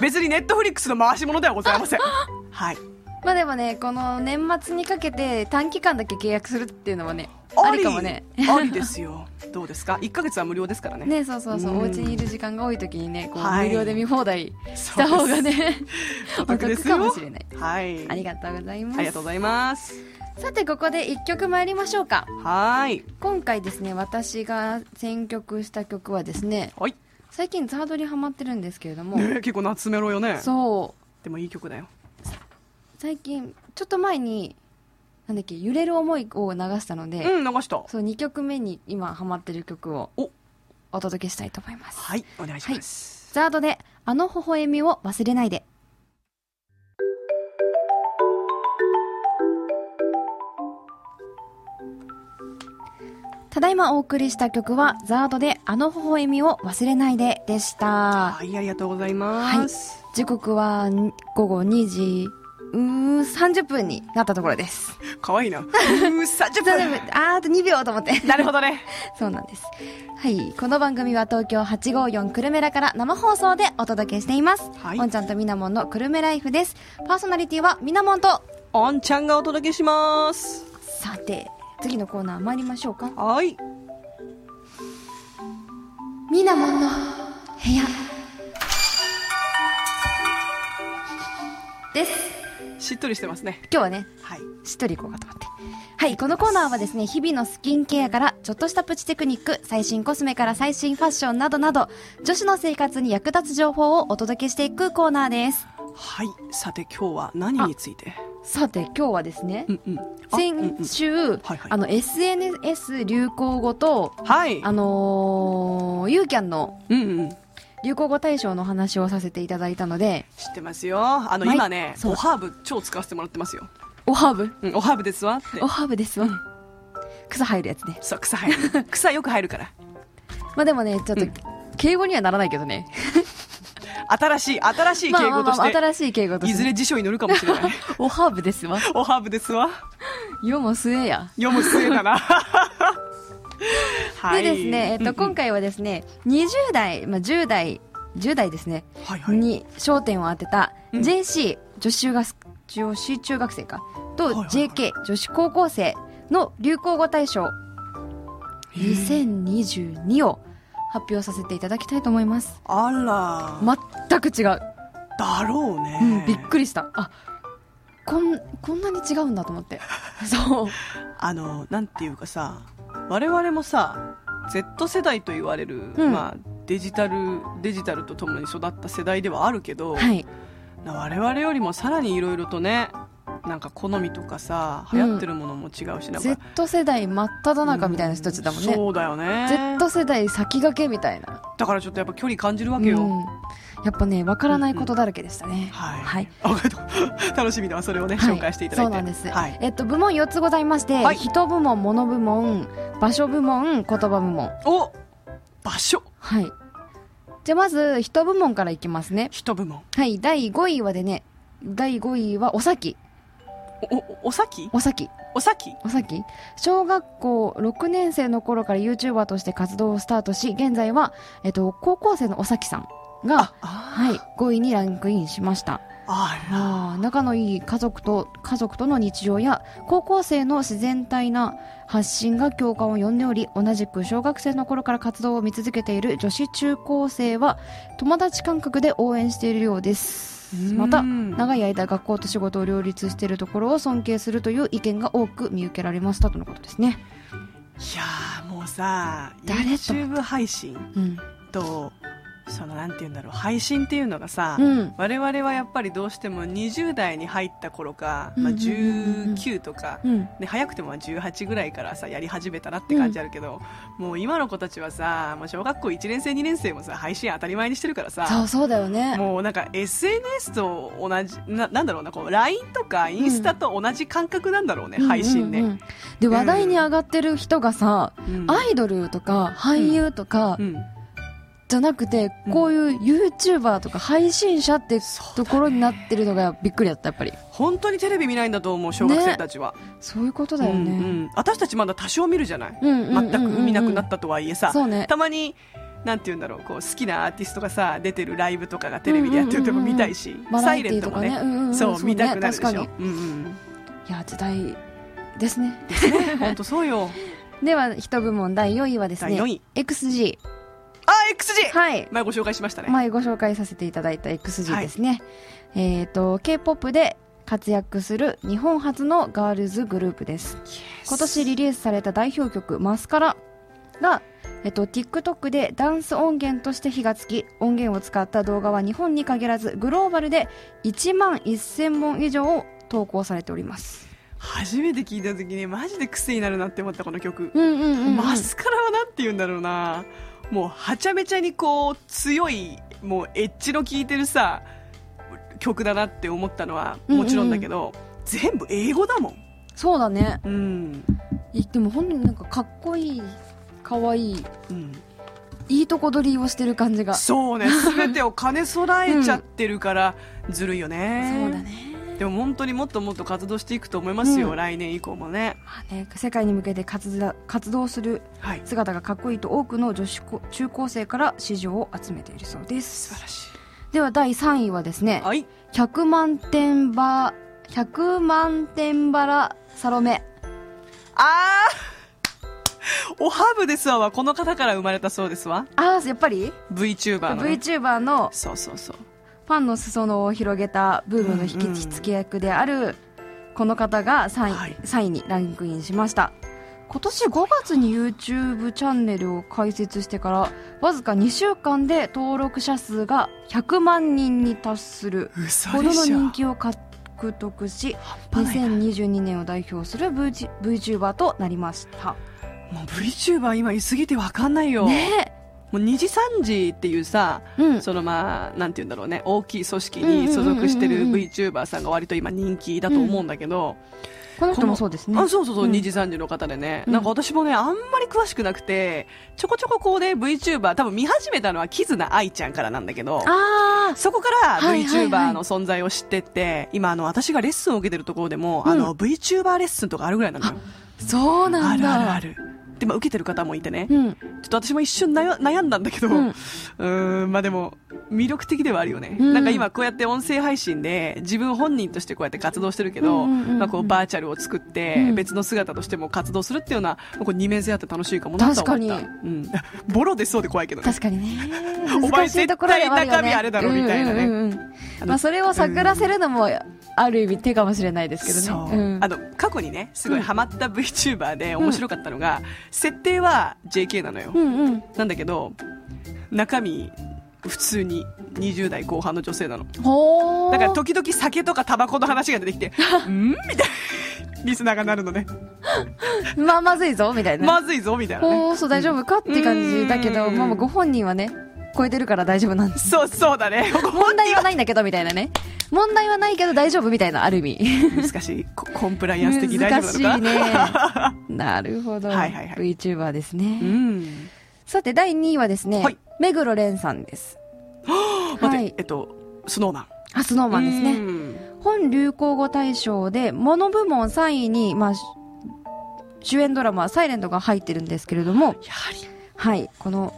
[0.00, 1.98] 別にネットフリックスの回し物ではございません。
[2.50, 2.76] はい。
[3.24, 8.22] まあでもね、この年末にかけて短期間だけ契約するっていうのはね、ありかもね。
[8.36, 9.26] ありですよ。
[9.52, 11.06] どうですか ?1 ヶ月は無料ですからね。
[11.06, 15.78] ね、そうそうそう、うんお家にいる時間が多い時にね、こう、はい無料で見放題した方がね、
[16.38, 17.46] おお得かもしれない。
[17.54, 18.08] はい。
[18.10, 18.98] ありがとうございます。
[18.98, 19.94] ありがとうございます。
[20.36, 22.26] さて、ここで一曲参りましょうか。
[22.42, 23.04] はーい。
[23.20, 26.94] 今回ですね、私が選曲した曲はですね、はい。
[27.30, 30.40] 最近ザードにハマってるんですけれども、ね結構夏メロよね。
[30.42, 31.86] そう、でもいい曲だよ。
[33.04, 34.56] 最近、ちょっと前に、
[35.26, 37.84] なんだっけ、揺れる思いを流したので、うん、流した。
[37.86, 40.30] そう、2曲目に今ハマってる曲をお
[40.90, 42.00] お届けしたいと思います。
[42.00, 43.28] はい、お願いします。
[43.34, 45.66] ザードで、あの微笑みを忘れないで。
[53.50, 58.32] ただいまお送りした曲は、ザードで、あの微笑みを忘れないででした。
[58.32, 60.02] はい、ありがとうございます。
[60.14, 62.43] 時刻はん午後2時
[62.74, 64.98] うー30分になったところです。
[65.22, 65.60] かわいいな。
[65.62, 67.00] うー、30 30分分。
[67.12, 68.18] あーあと2秒と思って。
[68.26, 68.82] なるほどね。
[69.16, 69.62] そうなんです。
[70.18, 70.52] はい。
[70.58, 74.70] この番組は東京854くるめらから生放送でお届けしています。
[74.82, 76.74] はいおんちゃんとみなもんのくるめライフです。
[77.06, 80.64] パーソナリティはみなもんと、おんちゃんがお届けします。
[81.00, 81.48] さて、
[81.80, 83.10] 次のコーナー参りましょうか。
[83.14, 83.56] はい。
[86.32, 86.94] みなもんの部
[87.70, 87.84] 屋。
[91.94, 92.33] です。
[92.84, 93.60] しっとりしてますね。
[93.72, 94.40] 今日はね、はい。
[94.62, 95.46] しっとりいこうかと思って。
[95.96, 101.88] はい、このコーナーはですね、日々のスキンケアから、ちょっとしたプチテクニック、最新コスメから最新ファッションなどなど、
[102.24, 105.66] 女子の生活に役立つ情報をお届けしていくコーナーです。
[105.94, 106.26] はい。
[106.50, 108.12] さて今日は何について？
[108.42, 109.98] さて、今日はですねう、んうん。
[109.98, 114.62] あうんうん先週、はいはいあの、SNS 流行語と、はい。
[114.62, 117.28] あのー、ユーキャンのうんうん。
[117.84, 121.00] 流行語大賞の話をさせていただいたので、知ってますよ。
[121.04, 123.68] あの、はい今ね、おハーブ超使わせてもらってますよ。
[124.06, 124.50] おハーブ？
[124.62, 125.66] うん、おハーブですわってお。
[125.66, 126.28] ハーブですわ。
[127.28, 127.98] 草入るやつね。
[128.00, 128.84] そう、草入る。
[128.90, 129.70] 草よく入るから。
[130.56, 131.26] まあでもね、ちょっと、
[131.76, 132.86] 敬語にはならないけどね。
[134.08, 136.54] 新しい、新しいまあ敬語として、新しい敬語として。
[136.54, 137.72] いずれ辞書に載るかもしれない。
[137.98, 138.78] おハーブですわ。
[138.94, 139.68] おハーブですわ。
[140.42, 141.30] 世も末や。
[141.36, 142.18] 読む末だな。
[144.20, 147.80] はでですね、えっと、今回、回はですね、20代、まあ、10代、
[148.16, 149.36] 10代ですね、はいはい。
[149.36, 152.26] に焦点を当てたうん JC、女子中学
[152.68, 153.82] 女子中学生か、
[154.16, 155.94] と JK、女子高校生
[156.30, 157.50] の流行語大賞
[158.74, 160.40] 2022を
[160.92, 162.60] 発表させていただきたいと思います。
[162.64, 163.76] あら、
[164.08, 164.60] 全く違う。
[165.18, 165.98] だろうね。
[166.02, 166.88] うん、びっくりした。
[166.94, 167.10] あ、
[168.04, 169.80] こん、こんなに違うんだと思って。
[170.26, 170.68] そう。
[171.18, 172.60] あの、なんていうかさ、
[173.08, 174.16] 我々もさ、
[174.50, 180.26] Z 世代と言われる、うんまあ、デジタル、デジタルとともに育った世代ではあるけど、はい。
[180.84, 182.88] な我々よりもさらにいろいろとね、
[183.46, 188.74] なんか好みとかさ、流行ってるものも違うし、なんか Z 世代真っ只中みたいな人たちだもんね。
[188.74, 189.76] そうだよね。
[189.78, 191.42] Z 世代先駆けみたいな。
[191.56, 192.98] だからちょっとやっぱ距離感じるわけよ。
[193.00, 193.24] うん
[193.84, 195.68] やっぱね、わからないことだらけでしたね。
[195.70, 196.00] はい。
[196.00, 196.28] はい。
[196.42, 198.92] あわかった楽しみだわ、それをね、はい紹介していただいて。
[198.92, 199.28] そうなんです。
[199.28, 199.58] はい。
[199.60, 202.66] えっと、部門4つございまして、はい人部門、物部門、
[202.98, 204.50] 場所部門、言葉部門。
[204.64, 204.90] お
[205.62, 206.50] 場所はい。
[207.44, 209.28] じゃあまず、人部門からいきますね。
[209.30, 209.82] 人部門。
[209.94, 211.22] はい、第5位はでね、
[211.62, 212.96] 第5位はおさき。
[213.90, 215.10] お、お、さきおさき。
[215.34, 215.54] おさ
[216.02, 216.24] き
[216.56, 222.88] 小学校6年生の頃から YouTuber として活動をスタートし、現在は、えっと、高校生のおさきさん
[223.24, 225.80] が、はい、5位にランクインしました。
[226.06, 226.98] あら。
[226.98, 231.54] 仲のいい家族と家族との日常や高校生の自然体な
[231.86, 237.58] 発信が共感を呼んでおり同じく小学生の頃から活動を見続けている女子中高生は
[237.98, 240.43] 友達感覚で応援しているようです
[240.76, 246.98] また長い間学校と仕事を両立しているところを尊敬するという意見が多く見受けられましたとのことですね。
[247.78, 251.18] いやーもうさ、YouTube 配信うん
[251.50, 251.92] と、
[252.46, 254.94] そのなんて言うんだろう、配信っていうのがさ、うん。
[254.96, 258.72] 我々はやっぱりどうしても20代に入った頃か、まあ、うんうんう
[259.22, 259.28] ん。
[259.28, 260.28] うん19とか、うん。
[260.38, 263.60] で早くてもまあ18ぐらいからさやり始めたなって感じあるけど、
[263.98, 269.16] もう今の子たちはさもう小学校1年生2年生もさ配信当たり前にしてるからさそうそうだよね。
[269.16, 275.80] もうなんか SNS と同じななんだろうなこう LINE とかインスタと同じ感覚なんだろうね、配信ね、うんうんうん。
[276.20, 278.50] で話題に上がってる人がさ、うん。
[278.50, 280.76] アイドルとか俳優とか、うん
[281.68, 282.52] じゃなくて、うん。
[282.52, 285.00] こういう YouTuber とか配信者って
[285.36, 287.32] ところになってるのがびっくりだった、やっぱり。
[287.50, 290.90] 本当にテレビ見ないんだと思う小学生たちは、そういうことだよね。
[290.90, 291.30] うんうん。
[291.34, 295.06] 私たちまだ多少見るじゃない、全く見なくなったとはいえさ、ね。
[295.08, 295.54] たまに
[296.04, 301.40] なんて言うんだろうこう好きなアーティストがさ出てるライブとかがテレビでやってるとこ見たいし、バサイレントもね、かね。
[301.42, 301.74] うんうんうん。
[301.74, 302.86] そう見たくなるでしょ。
[302.98, 303.56] うんうん
[304.06, 304.76] いや、時代
[305.38, 305.74] ですね。
[306.38, 307.08] 本当そうよ。
[307.62, 309.62] では、一部門第4位はですね、第4位。
[309.74, 310.38] XG。
[311.06, 312.08] あ XG、はい。
[312.10, 315.22] 前ご紹介しましたね、前ご紹介させていただいた XG ですね。
[315.74, 320.58] えっ、と、K-POP で活躍する日本初のガールズグループです。
[321.06, 323.36] 今年リリースされた代表曲「マスカラ」
[324.00, 324.22] が、
[324.64, 330.48] えっと、TikTok でダンス音源として火がつき音源を使った動画は日本に限らずグローバルで
[330.84, 334.08] 1万1000本以上投稿されております。
[334.38, 340.04] 初めて聞いた時にマジで癖になるなって思ったこの曲、うんうんうん、うん、マスカラはなんて言うんだろうな
[340.50, 344.62] もうはちゃめちゃにこう強いもうエッジの効いてるさ
[345.58, 347.92] 曲だなって思ったのはもちろんだけど、
[348.24, 349.34] 全部英語だもん。
[349.74, 350.40] そうだね。
[350.44, 351.04] うん、
[351.52, 353.22] いでも本当になんかかっこいい
[353.82, 354.92] かわいいうん、
[355.68, 357.14] いいとこ取りをしてる感じが。
[357.14, 357.66] そそうね。
[357.96, 360.14] 全てを兼ね備えちゃってるから
[360.50, 361.46] ずるいよね。
[361.48, 364.56] うだねでも本当にもっともっと活動していくと思いますよ、うん。
[364.56, 365.56] 来年以降もね。
[365.64, 368.62] まあね、世界に向けて活動活動するはい。
[368.64, 373.08] 姿がかっこいいと多くの女子高中高生から支持を集めているそうです。
[373.08, 373.48] 素晴らし
[373.92, 375.46] では第3位はですねいはい。
[375.72, 377.34] 100万点バ
[377.68, 380.22] 100万点バラサロメ。
[381.16, 381.94] あー！
[383.18, 385.66] おハブですわはこの方から生まれたそうですわ。
[385.76, 388.28] ああやっぱり？VTuber の、ね、VTuber の。
[388.32, 388.96] そうそうそう
[389.46, 392.96] ファンの裾野を広げたブームの引き付け役である
[393.54, 394.76] この方が3位,、はい。
[394.82, 396.32] 3位にランクインしました。
[396.88, 406.76] 今年5月に YouTube チャンネルを開設してからわずか2週間で登録者数が100万人に達する嘘ほどの人気を獲
[407.32, 407.96] 得し
[408.30, 412.14] 半端ないな2022年を代表する VTuber となりました。
[412.70, 415.33] もう VTuber 今いすぎてわかんないよ、ね
[415.74, 417.82] もう2時3時っていうさ、えうん。
[417.82, 423.76] そのまあなんて言うんだろうね大きい組織に所属してる VTuber さんが割と今人気だと思うんだけど、
[424.38, 425.18] この人もそうですね。
[425.18, 425.72] あそうそうそう、ん。
[425.72, 426.92] 2時3時の方でね、うん。
[426.92, 435.06] なんか私もねあんまり詳しくなくてちょこちょここうね VTuber 多分見始めたのはキズナ愛ちゃんからなんだけどあそこからはいはいはい。
[435.08, 438.72] VTuber の存在を知ってって、今あの私がレッスンを受けてるところでも、うん。
[438.72, 440.52] あの VTuber レッスンとかあるぐらいなのよ。
[440.54, 441.94] あそうなあるんだ。
[441.94, 442.53] あるあるで、
[442.86, 444.12] まあ、受けてる方もいてね、うん。
[444.12, 446.34] ちょっと私も一瞬悩悩んだんだけど、ううん。
[446.78, 447.76] ーん、まあでも、
[448.10, 449.16] 魅力的ではあるよね。
[449.18, 449.34] うん。
[449.34, 455.14] なんか今こうやって音声配信で自分本人としてこうやって活動してるけど、うんうんうんうんまあこうバーチャルを作ってうん。
[455.14, 458.96] 別の姿としても活動するっていうのは、これ二面性あって楽しいかもなとは思った。
[458.96, 459.50] 確うん。
[459.92, 460.84] ボロ出そうで怖いけどね。
[460.84, 461.44] 確かにね。
[462.44, 464.24] いところではあるよね絶対中身あれだろみたいなね。
[464.24, 466.48] うんうんうんうんあのまあ、それを探らせるのも
[466.96, 468.70] ある意味手かもしれないですけどね。
[468.70, 474.84] そう、んあの過去にねすごいハマった VTuber で面白かったのが、設定は JK なのよ、うんうん。
[474.96, 475.52] なんだけど
[476.30, 476.90] 中身
[477.48, 479.64] 普通に20代後半の女性なの。
[480.50, 482.72] だから時々酒とかタバコの話が出てきて
[483.08, 483.64] 「ん?」みたいな。
[484.44, 485.26] リスナーがなるのね。
[486.36, 488.36] まあまずいぞみたいな、まずいぞみたいなね。
[488.36, 490.36] ほーそう大丈夫かって感じだけど、うん。
[490.36, 491.30] まあ、ご本人はね
[491.76, 492.90] 超えてるから大丈夫なんです。
[492.90, 493.72] そうそうだね。
[493.82, 495.30] 問題はないんだけどみたいなね。
[495.70, 497.90] 問題はないけど大丈夫みたいなある意味。
[497.96, 498.46] 難しい。
[498.54, 501.36] ココンプライアンス的に大丈夫なの難かしいね。
[501.36, 502.76] なるほど、はいはいはい。
[502.76, 504.28] VTuber ですね、うん。
[504.66, 507.38] さて第2位はですね、はい目黒蓮さんです。
[508.40, 508.74] はい。
[508.76, 509.08] えっと
[509.46, 509.86] スノーマン。
[510.14, 510.92] あスノーマンですね。
[510.92, 511.36] うん。
[511.60, 515.02] 本流行語大賞でモノ部門3位に、まあ、し
[516.20, 518.46] 主演ドラマ「サイレントが入ってるんですけれども。
[518.46, 518.98] やはり。
[519.36, 519.68] はい。
[519.78, 520.12] この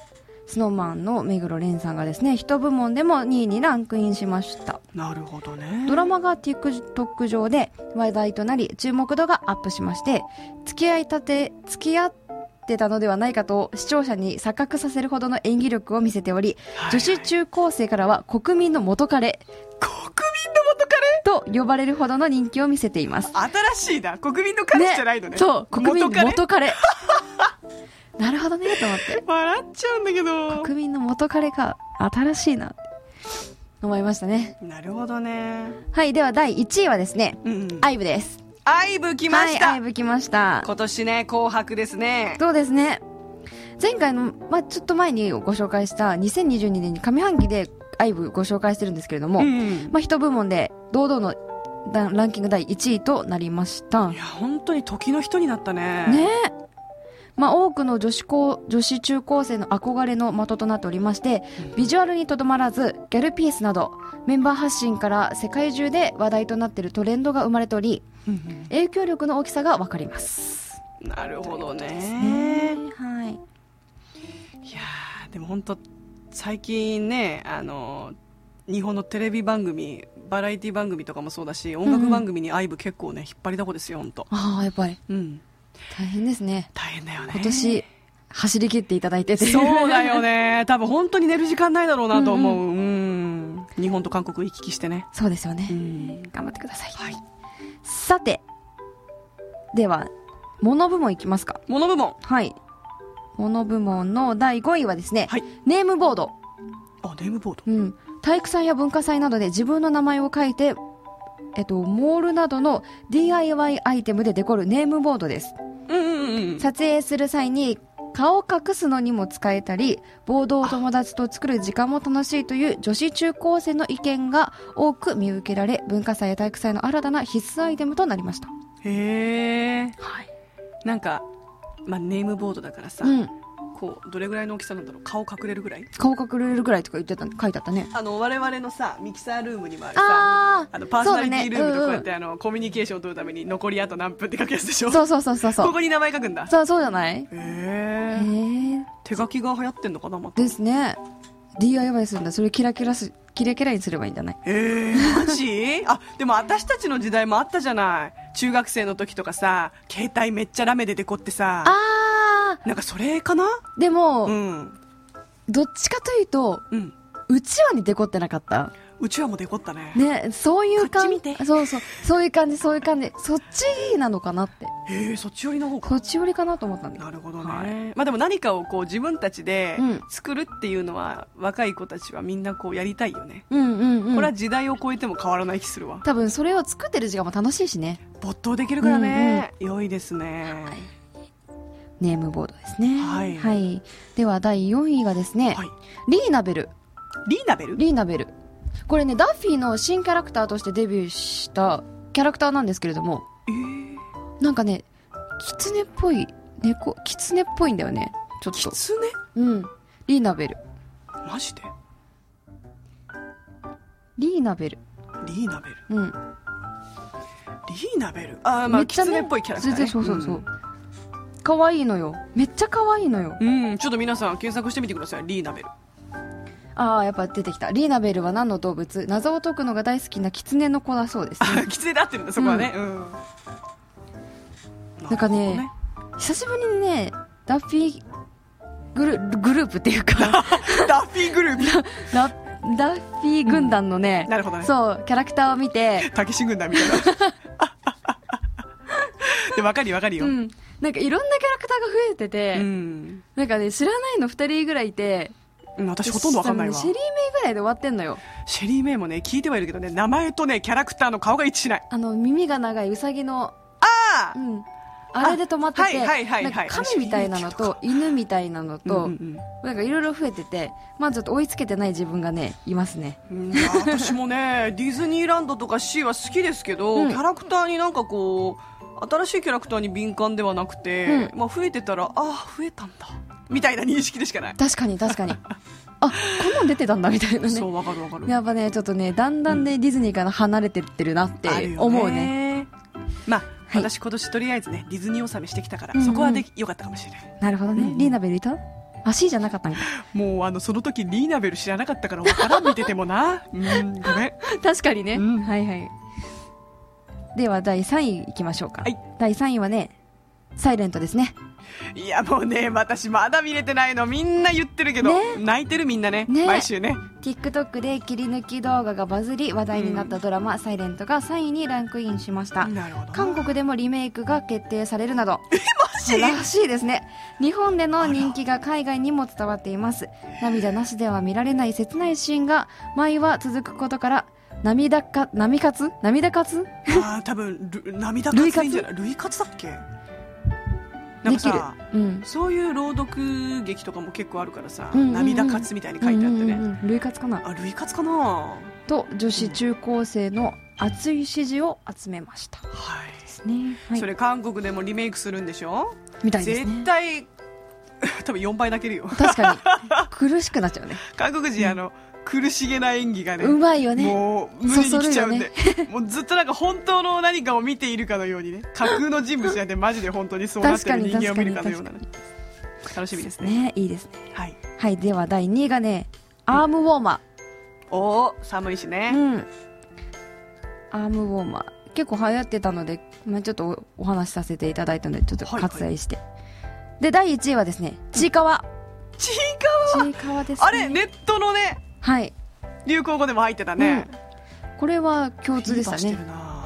[0.47, 4.81] スノーマンの目黒蓮さんがですね一部門でも2位にランクインしました。
[4.95, 5.87] なるほどね。
[5.89, 10.23] ドラマが TikTok 上で話題となり注目度がアップしまして
[10.65, 12.27] 付き合いたて付き合って
[12.77, 19.39] たのではないかと視聴者に錯覚させるほどの演技力を見せておりはい女子中高生からは国民の元彼。
[19.79, 19.93] 国
[20.45, 20.97] 民の元彼？
[21.25, 23.31] と呼ばれるほどの人気を見せています。
[23.33, 24.19] 新しいな。
[24.19, 25.39] 国民の彼氏じゃないのね。
[25.39, 26.73] そう国民の元彼？
[28.19, 29.23] なるほどねと思って。
[29.27, 30.63] 笑っちゃうんだけど。
[30.63, 32.69] 国民の元彼か新しいな。
[32.69, 34.57] って思いましたね。
[34.63, 35.67] なるほどね。
[35.93, 37.79] はいでは第1位はですねうんうん。
[37.83, 40.63] アイブですアイブ来ました、はいアイブ来ました。
[40.67, 42.37] 今年ね紅白ですね。
[42.41, 43.01] そうですね。
[43.81, 51.35] 前回の、まあ、ちょっと前にご紹介した2022年に上半期でアイブご紹介してるんですけれども、うんまあ、一部門で堂々の
[51.93, 54.11] ラランキング第1位となりました。
[54.13, 56.07] いや本当に時の人になったね。
[56.09, 56.29] ね。
[56.63, 56.66] え
[57.37, 61.43] まあ、多くの女子高女子中高生の憧れの的となっておりまして
[61.77, 63.93] ビジュアルにとどまらずギャルピースなど
[64.27, 68.65] メンバー発信から世界中で話題となっているトレンドが生まれておりうんうん。
[68.71, 70.81] 影響力の大きさが分かります。
[71.01, 71.87] なるほどね。
[71.87, 72.77] ね。
[72.97, 73.33] はい。
[73.33, 73.35] い
[74.73, 75.79] やーでも本当
[76.31, 78.13] 最近ねあの
[78.69, 84.99] 日本のテレビ番組バラエティ番組とかもそうだし音楽番組にアイブ結構ね引っ張りだこですよ本当ああやっぱり。
[85.09, 85.41] うん
[85.99, 86.71] 大変ですね。
[86.75, 87.33] 大変だよね。
[87.35, 87.85] 今年
[88.29, 89.37] 走り切っていただいて。
[89.37, 90.65] てそうだよね。
[90.69, 92.71] 多分本当に寝る時間ないだろうなと思う。
[92.71, 93.67] うん。
[93.79, 95.07] 日本と韓国行き来してね。
[95.13, 96.23] そうですよね、うん。
[96.33, 96.91] 頑張ってください。
[96.93, 97.17] はい。
[97.83, 98.43] さて
[99.75, 100.09] では
[100.61, 101.61] モノ部門いきますか。
[101.69, 102.15] モノ部門。
[102.23, 102.55] はい。
[103.37, 105.45] モノ部門の第5位はですね、はい。
[105.67, 106.33] ネームボード。
[107.03, 107.63] あネームボード。
[107.67, 110.75] うん、体育祭や文化祭などで自分の名前を書いて、
[111.57, 115.55] えっと、モールなどの DIY アイテムでデコるネームボードです。
[115.59, 115.66] うんうんうん
[116.59, 117.79] 撮影する際に
[118.17, 128.49] 顔を隠すのにも使えたりボードを友達と作る時間も楽しいという女子中高生の意見が多く見受けられ文化祭や体育祭の新たな必須アイテムとなりました。
[128.85, 130.29] へえはい、
[130.87, 131.23] なんか、
[131.85, 133.29] まあ、ネームボードだからさ、うん、
[133.79, 135.03] こうどれぐらいの大きさなんだろう？
[135.03, 135.85] 顔隠れるぐらい？
[135.99, 137.87] 顔隠れるぐらいとか言ってた書いてあったね。
[137.93, 144.91] あの我々のさミキサールームにもあるさああのパーソナリティルームとこうやっそて、あのコミュニケーションを取るために残りあと何分って書くやつでしょ？
[144.91, 145.67] そうそうそうそうそう。
[145.67, 146.47] ここに名前書くんだ。
[146.47, 147.17] そうそうじゃない？
[147.17, 150.43] へへええ手書きが流行ってんのかなまた。
[150.43, 150.97] ですね。
[151.59, 152.33] DIY するんだ。
[152.33, 154.37] それキラキラすキラキラにすればいいんじゃない？
[154.47, 155.85] えー、マジ？
[155.87, 158.13] あでも私たちの時代もあったじゃない。
[158.35, 161.65] 中学生の時とかさ携帯めっちゃラメでデコってさ。
[161.67, 161.73] あ
[162.67, 163.45] なんかそれかな？
[163.45, 164.79] ーでも、うん。
[165.49, 166.93] どっちかというとうん。
[167.29, 168.73] うちわにデコってなかった？
[168.99, 169.93] うちわもデコったね。
[169.95, 171.81] ねそういう感じそうそう。
[172.03, 173.13] そういう感じそういう感じ。
[173.19, 175.89] そっちなのかなってへえそっち寄りの方か。
[175.91, 176.99] そっち寄りかなと思ったんだ。
[176.99, 177.93] よなるほどね、はい。
[177.95, 180.01] まあでも何かをこう自分たちでうん。
[180.09, 184.15] 作るっていうのは、若い子たちはみんなこうやりたいよね、うんうんうん。
[184.15, 186.01] これは時代を超えても変わらない気するわ。
[186.05, 188.01] 多分それを作ってる時間も楽しいしね。
[188.23, 190.55] 没頭できるからね、良いですね、
[192.01, 193.01] ネームボードですね。
[193.01, 193.83] はい。
[194.17, 195.69] では第4位がですね、はい。
[196.09, 196.69] リーナベル。
[197.29, 197.77] リーナベル？
[197.77, 198.29] リーナベル。
[198.87, 201.83] これねダッフィーの新キャラクターとしてデビューした
[202.13, 204.85] キャラクターなんですけれどもえー、なんかね
[205.41, 206.27] キツネっぽい
[206.63, 208.13] 猫キツネっぽいんだよね。
[208.43, 208.59] ちょっと。
[208.59, 208.93] キツ
[209.37, 209.65] ネうん。
[210.07, 210.57] リーナベル。
[211.27, 211.63] マジで？
[214.19, 214.79] リーナベル。
[215.27, 215.77] リーナベル。
[215.91, 216.07] うん。
[216.07, 218.39] リーナベル？
[218.45, 220.45] あーまあ、キツネっぽいキャラクター、ね、そうそうそう
[221.47, 222.17] 可愛いのよ。
[222.35, 223.37] めっちゃ可愛いのよ。
[223.41, 225.25] うん、うんちょっと皆さん検索してみてください。
[225.29, 225.69] リーナベル。
[226.75, 227.71] ああやっぱ出てきた。
[227.71, 229.07] リーナベルは何の動物？
[229.09, 231.49] 謎を解くのが大好きなキツネの子だそうですね。
[231.65, 232.73] あキツネで合ってるんだそこはね。
[232.75, 233.07] うん、
[235.09, 237.13] なんかねる久しぶりにね
[237.47, 238.03] ダッフィー
[238.97, 240.17] グルグループっていうか。
[240.89, 241.65] ダッフィーグループ？
[242.13, 242.29] ダ
[242.77, 244.65] ダッフィー軍団のね、なるほどね。
[244.65, 246.11] そうキャラクターを見て。
[246.13, 246.97] たけし軍団みたいな。
[249.55, 250.51] で分かるよ分かるよ、ううんん
[250.81, 252.57] なんかいろんなキャラクターが増えてて、
[253.37, 255.33] なんかね知らないの2人ぐらいいて
[255.79, 256.75] うん私ほとんど分かんないわ。
[256.75, 257.03] シェリーメイ
[257.33, 258.19] ぐらいで終わってんのよ。
[258.47, 261.83] シェリー・メイもね聞いてはいるけどね名前とねキャラクターの顔が一致しない。
[261.91, 264.65] あの耳が長いウサギのああうん。
[265.13, 273.19] あれで止まってて、はいはい亀みたいなのと犬みたいなのと、うんなんかいろいろ増えてて、まあちょっと追いつけてない自分がね、いますね。
[273.75, 277.09] 私もねディズニーランドとかシーは好きですけど、うん。
[277.09, 278.76] キャラクターになんかこう
[279.11, 283.09] 新しいキャラクターに敏感ではなくて、まあ、増えてたらああ増えたんだ
[283.49, 285.33] みたいな認識でしかない、確かに確かに。
[286.01, 286.11] あ、
[286.43, 287.49] こんなん出てたんだみたいなね。
[287.51, 292.67] そうわかるわかるやっぱね、ちょっとね、だんだんね、ディズニーから離れてってるなって思うね。
[293.27, 297.95] まあ、はい私今年とりあえずねディズニー納めしてきたから、うんうんそこはできよかったかもしれないなるほどね。
[297.99, 298.57] リーナベルいた？
[299.05, 299.79] あ、C じゃなかったんか。
[300.15, 303.69] もうあのその時リーナベル知らなかったからわからん見ててもなうんご
[304.15, 304.33] めん
[304.63, 305.15] 確かにね。
[305.15, 305.89] うんはいはい。
[307.37, 308.83] では、第3位いきましょうか。
[308.83, 308.97] はい。
[309.19, 309.91] 第3位はね、
[310.57, 311.35] サイレントですね。
[311.95, 315.37] いやもうね私まだ見れてないのみんな言ってるけど、ね。
[315.45, 316.47] 泣いてるみんなねね。
[316.47, 316.97] 毎週ね。
[317.21, 322.69] TikTok で切り抜き動画がバズり話題になったドラマ、サイレントが3位にランクインしました。
[322.69, 323.07] なるほど。
[323.09, 325.41] な韓国でもリメイクが決定されるなど。
[325.43, 326.19] マジ？
[326.21, 327.07] らしいですね。
[327.41, 330.09] 日本での人気が海外にも伝わっています。
[330.41, 334.27] 涙なしでは見られない切ないシーンが毎話続くことから
[334.67, 335.93] 涙か涙活？
[336.03, 336.67] 涙活？
[336.89, 338.95] あー多分ル涙活でいいんじゃない？
[338.97, 339.39] 類活？
[339.39, 339.69] だっけ？
[341.23, 341.53] できる。
[341.53, 342.23] かさうん。
[342.25, 345.15] そういう朗読劇とかも結構あるからさ、うんうんうん。
[345.15, 347.43] 涙活みたいに書いてあってね、うんうんうん類活かな。
[347.45, 348.11] あ類活かな？
[348.11, 348.57] は
[348.89, 352.61] と女子中高生の熱い支持を集めました。
[352.63, 355.95] でい、すね、はい、それ韓国でもリメイクするんでしょ？
[356.25, 356.67] みたいですね。
[356.67, 357.27] 絶対
[358.27, 359.07] 多分4倍泣けるよ。
[359.17, 359.59] 確かに。
[360.11, 360.97] 苦しくなっちゃうね。
[361.17, 361.93] 韓国人、あの
[362.27, 364.05] 苦しげな演技がねうまいよね。
[364.05, 365.53] もう胸に来ちゃうんで、
[365.91, 372.01] もうずっとなんか本当の何かを見ているかのようにね 架空の人物じゃなくてマジで本当にそうなってる人間を見るかのようなね
[372.95, 373.51] 楽しみですね。
[373.51, 374.11] ねいいですね。
[374.35, 374.57] はい。
[374.79, 376.09] はいでは第2位がね
[376.47, 379.47] アームウォーマーおお寒いしね、うん。
[380.91, 381.95] アームウォーマー。
[381.95, 385.71] 結構流行ってたので、まあ、ちょっとおお話しさせていただいたので、ちょっとはいはい。
[385.71, 386.19] 割愛して。
[387.01, 388.65] で、第1位はですね、ちいかわ。
[389.17, 389.37] ちい
[389.95, 390.05] かわ。
[390.05, 390.67] ちいかわですね。
[390.67, 392.33] あれネットのねはい。
[392.87, 394.07] 流行語でも入ってたね、
[394.79, 396.17] これは共通でしたね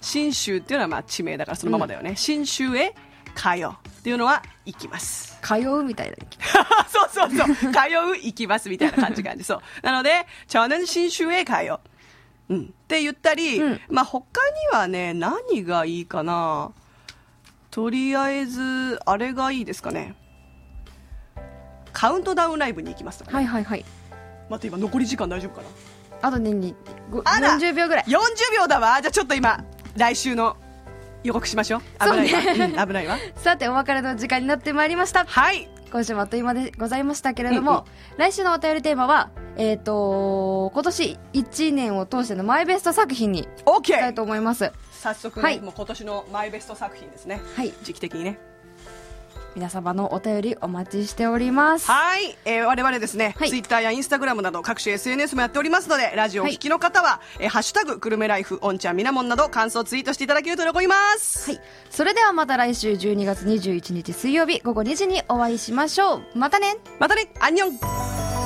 [0.00, 2.14] 新州っていうのはまあ地名だからそのままだよね。
[2.16, 2.94] 新州へ
[3.34, 5.38] 通うっていうのは行きます。
[5.42, 6.16] 通うみたいな。
[6.88, 7.46] そうそうそう。
[7.54, 7.78] 通
[8.12, 9.44] う行きますみたいな感じ感じ。
[9.44, 9.60] そう。
[9.82, 11.80] なので、저는新州へ通う。
[12.48, 12.62] うん。
[12.62, 14.40] って言ったり、うんまあ他
[14.72, 16.72] にはね、何がいいかな。
[17.70, 20.16] とりあえず、あれがいいですかね。
[21.92, 23.36] カウントダウンライブに行きますとかね。
[23.36, 23.84] はいはいはい。
[24.48, 25.68] 待って今残り時間大丈夫かな
[26.22, 26.74] あとね、に
[27.10, 28.04] ごあら40秒ぐらい。
[28.04, 28.18] 40
[28.56, 29.64] 秒だわじゃあちょっと今
[29.96, 30.56] 来週の
[31.22, 31.80] 予告しましょう。
[32.00, 32.40] 危ないわ。
[32.42, 33.18] ねうん危ないわ。
[33.36, 35.24] さて、お別れの時間になってまいりました。
[35.24, 35.68] はい。
[35.92, 37.84] 今週もあっという間でございましたけれども、うんうん。
[38.18, 44.72] 来週のお便りテーマは、えっ、と、今年1年を通してのマイベスト作品にしたいと思います。
[44.92, 45.60] 早速ね、はい。
[45.60, 47.40] もう今年のマイベスト作品ですね。
[47.56, 47.74] はい。
[47.82, 48.38] 時期的にね
[49.54, 51.90] 皆様のお便りお待ちしております。
[51.90, 53.48] はい、えー我々ですね、はい。
[53.48, 61.50] ツイッターやインスタグラムなど各種 SNS もやっておりますのでラジオをお聞きの方は、えーハッシュタグくるめライフオンちゃんみなもんなど感想ツイートしていただけると喜びます。
[61.50, 61.60] はい。
[61.90, 66.22] それではまた来週12月21日水曜日午後2時にお会いしましょう。
[66.34, 66.76] またね。
[66.98, 67.32] またね。
[67.40, 68.39] アンニョン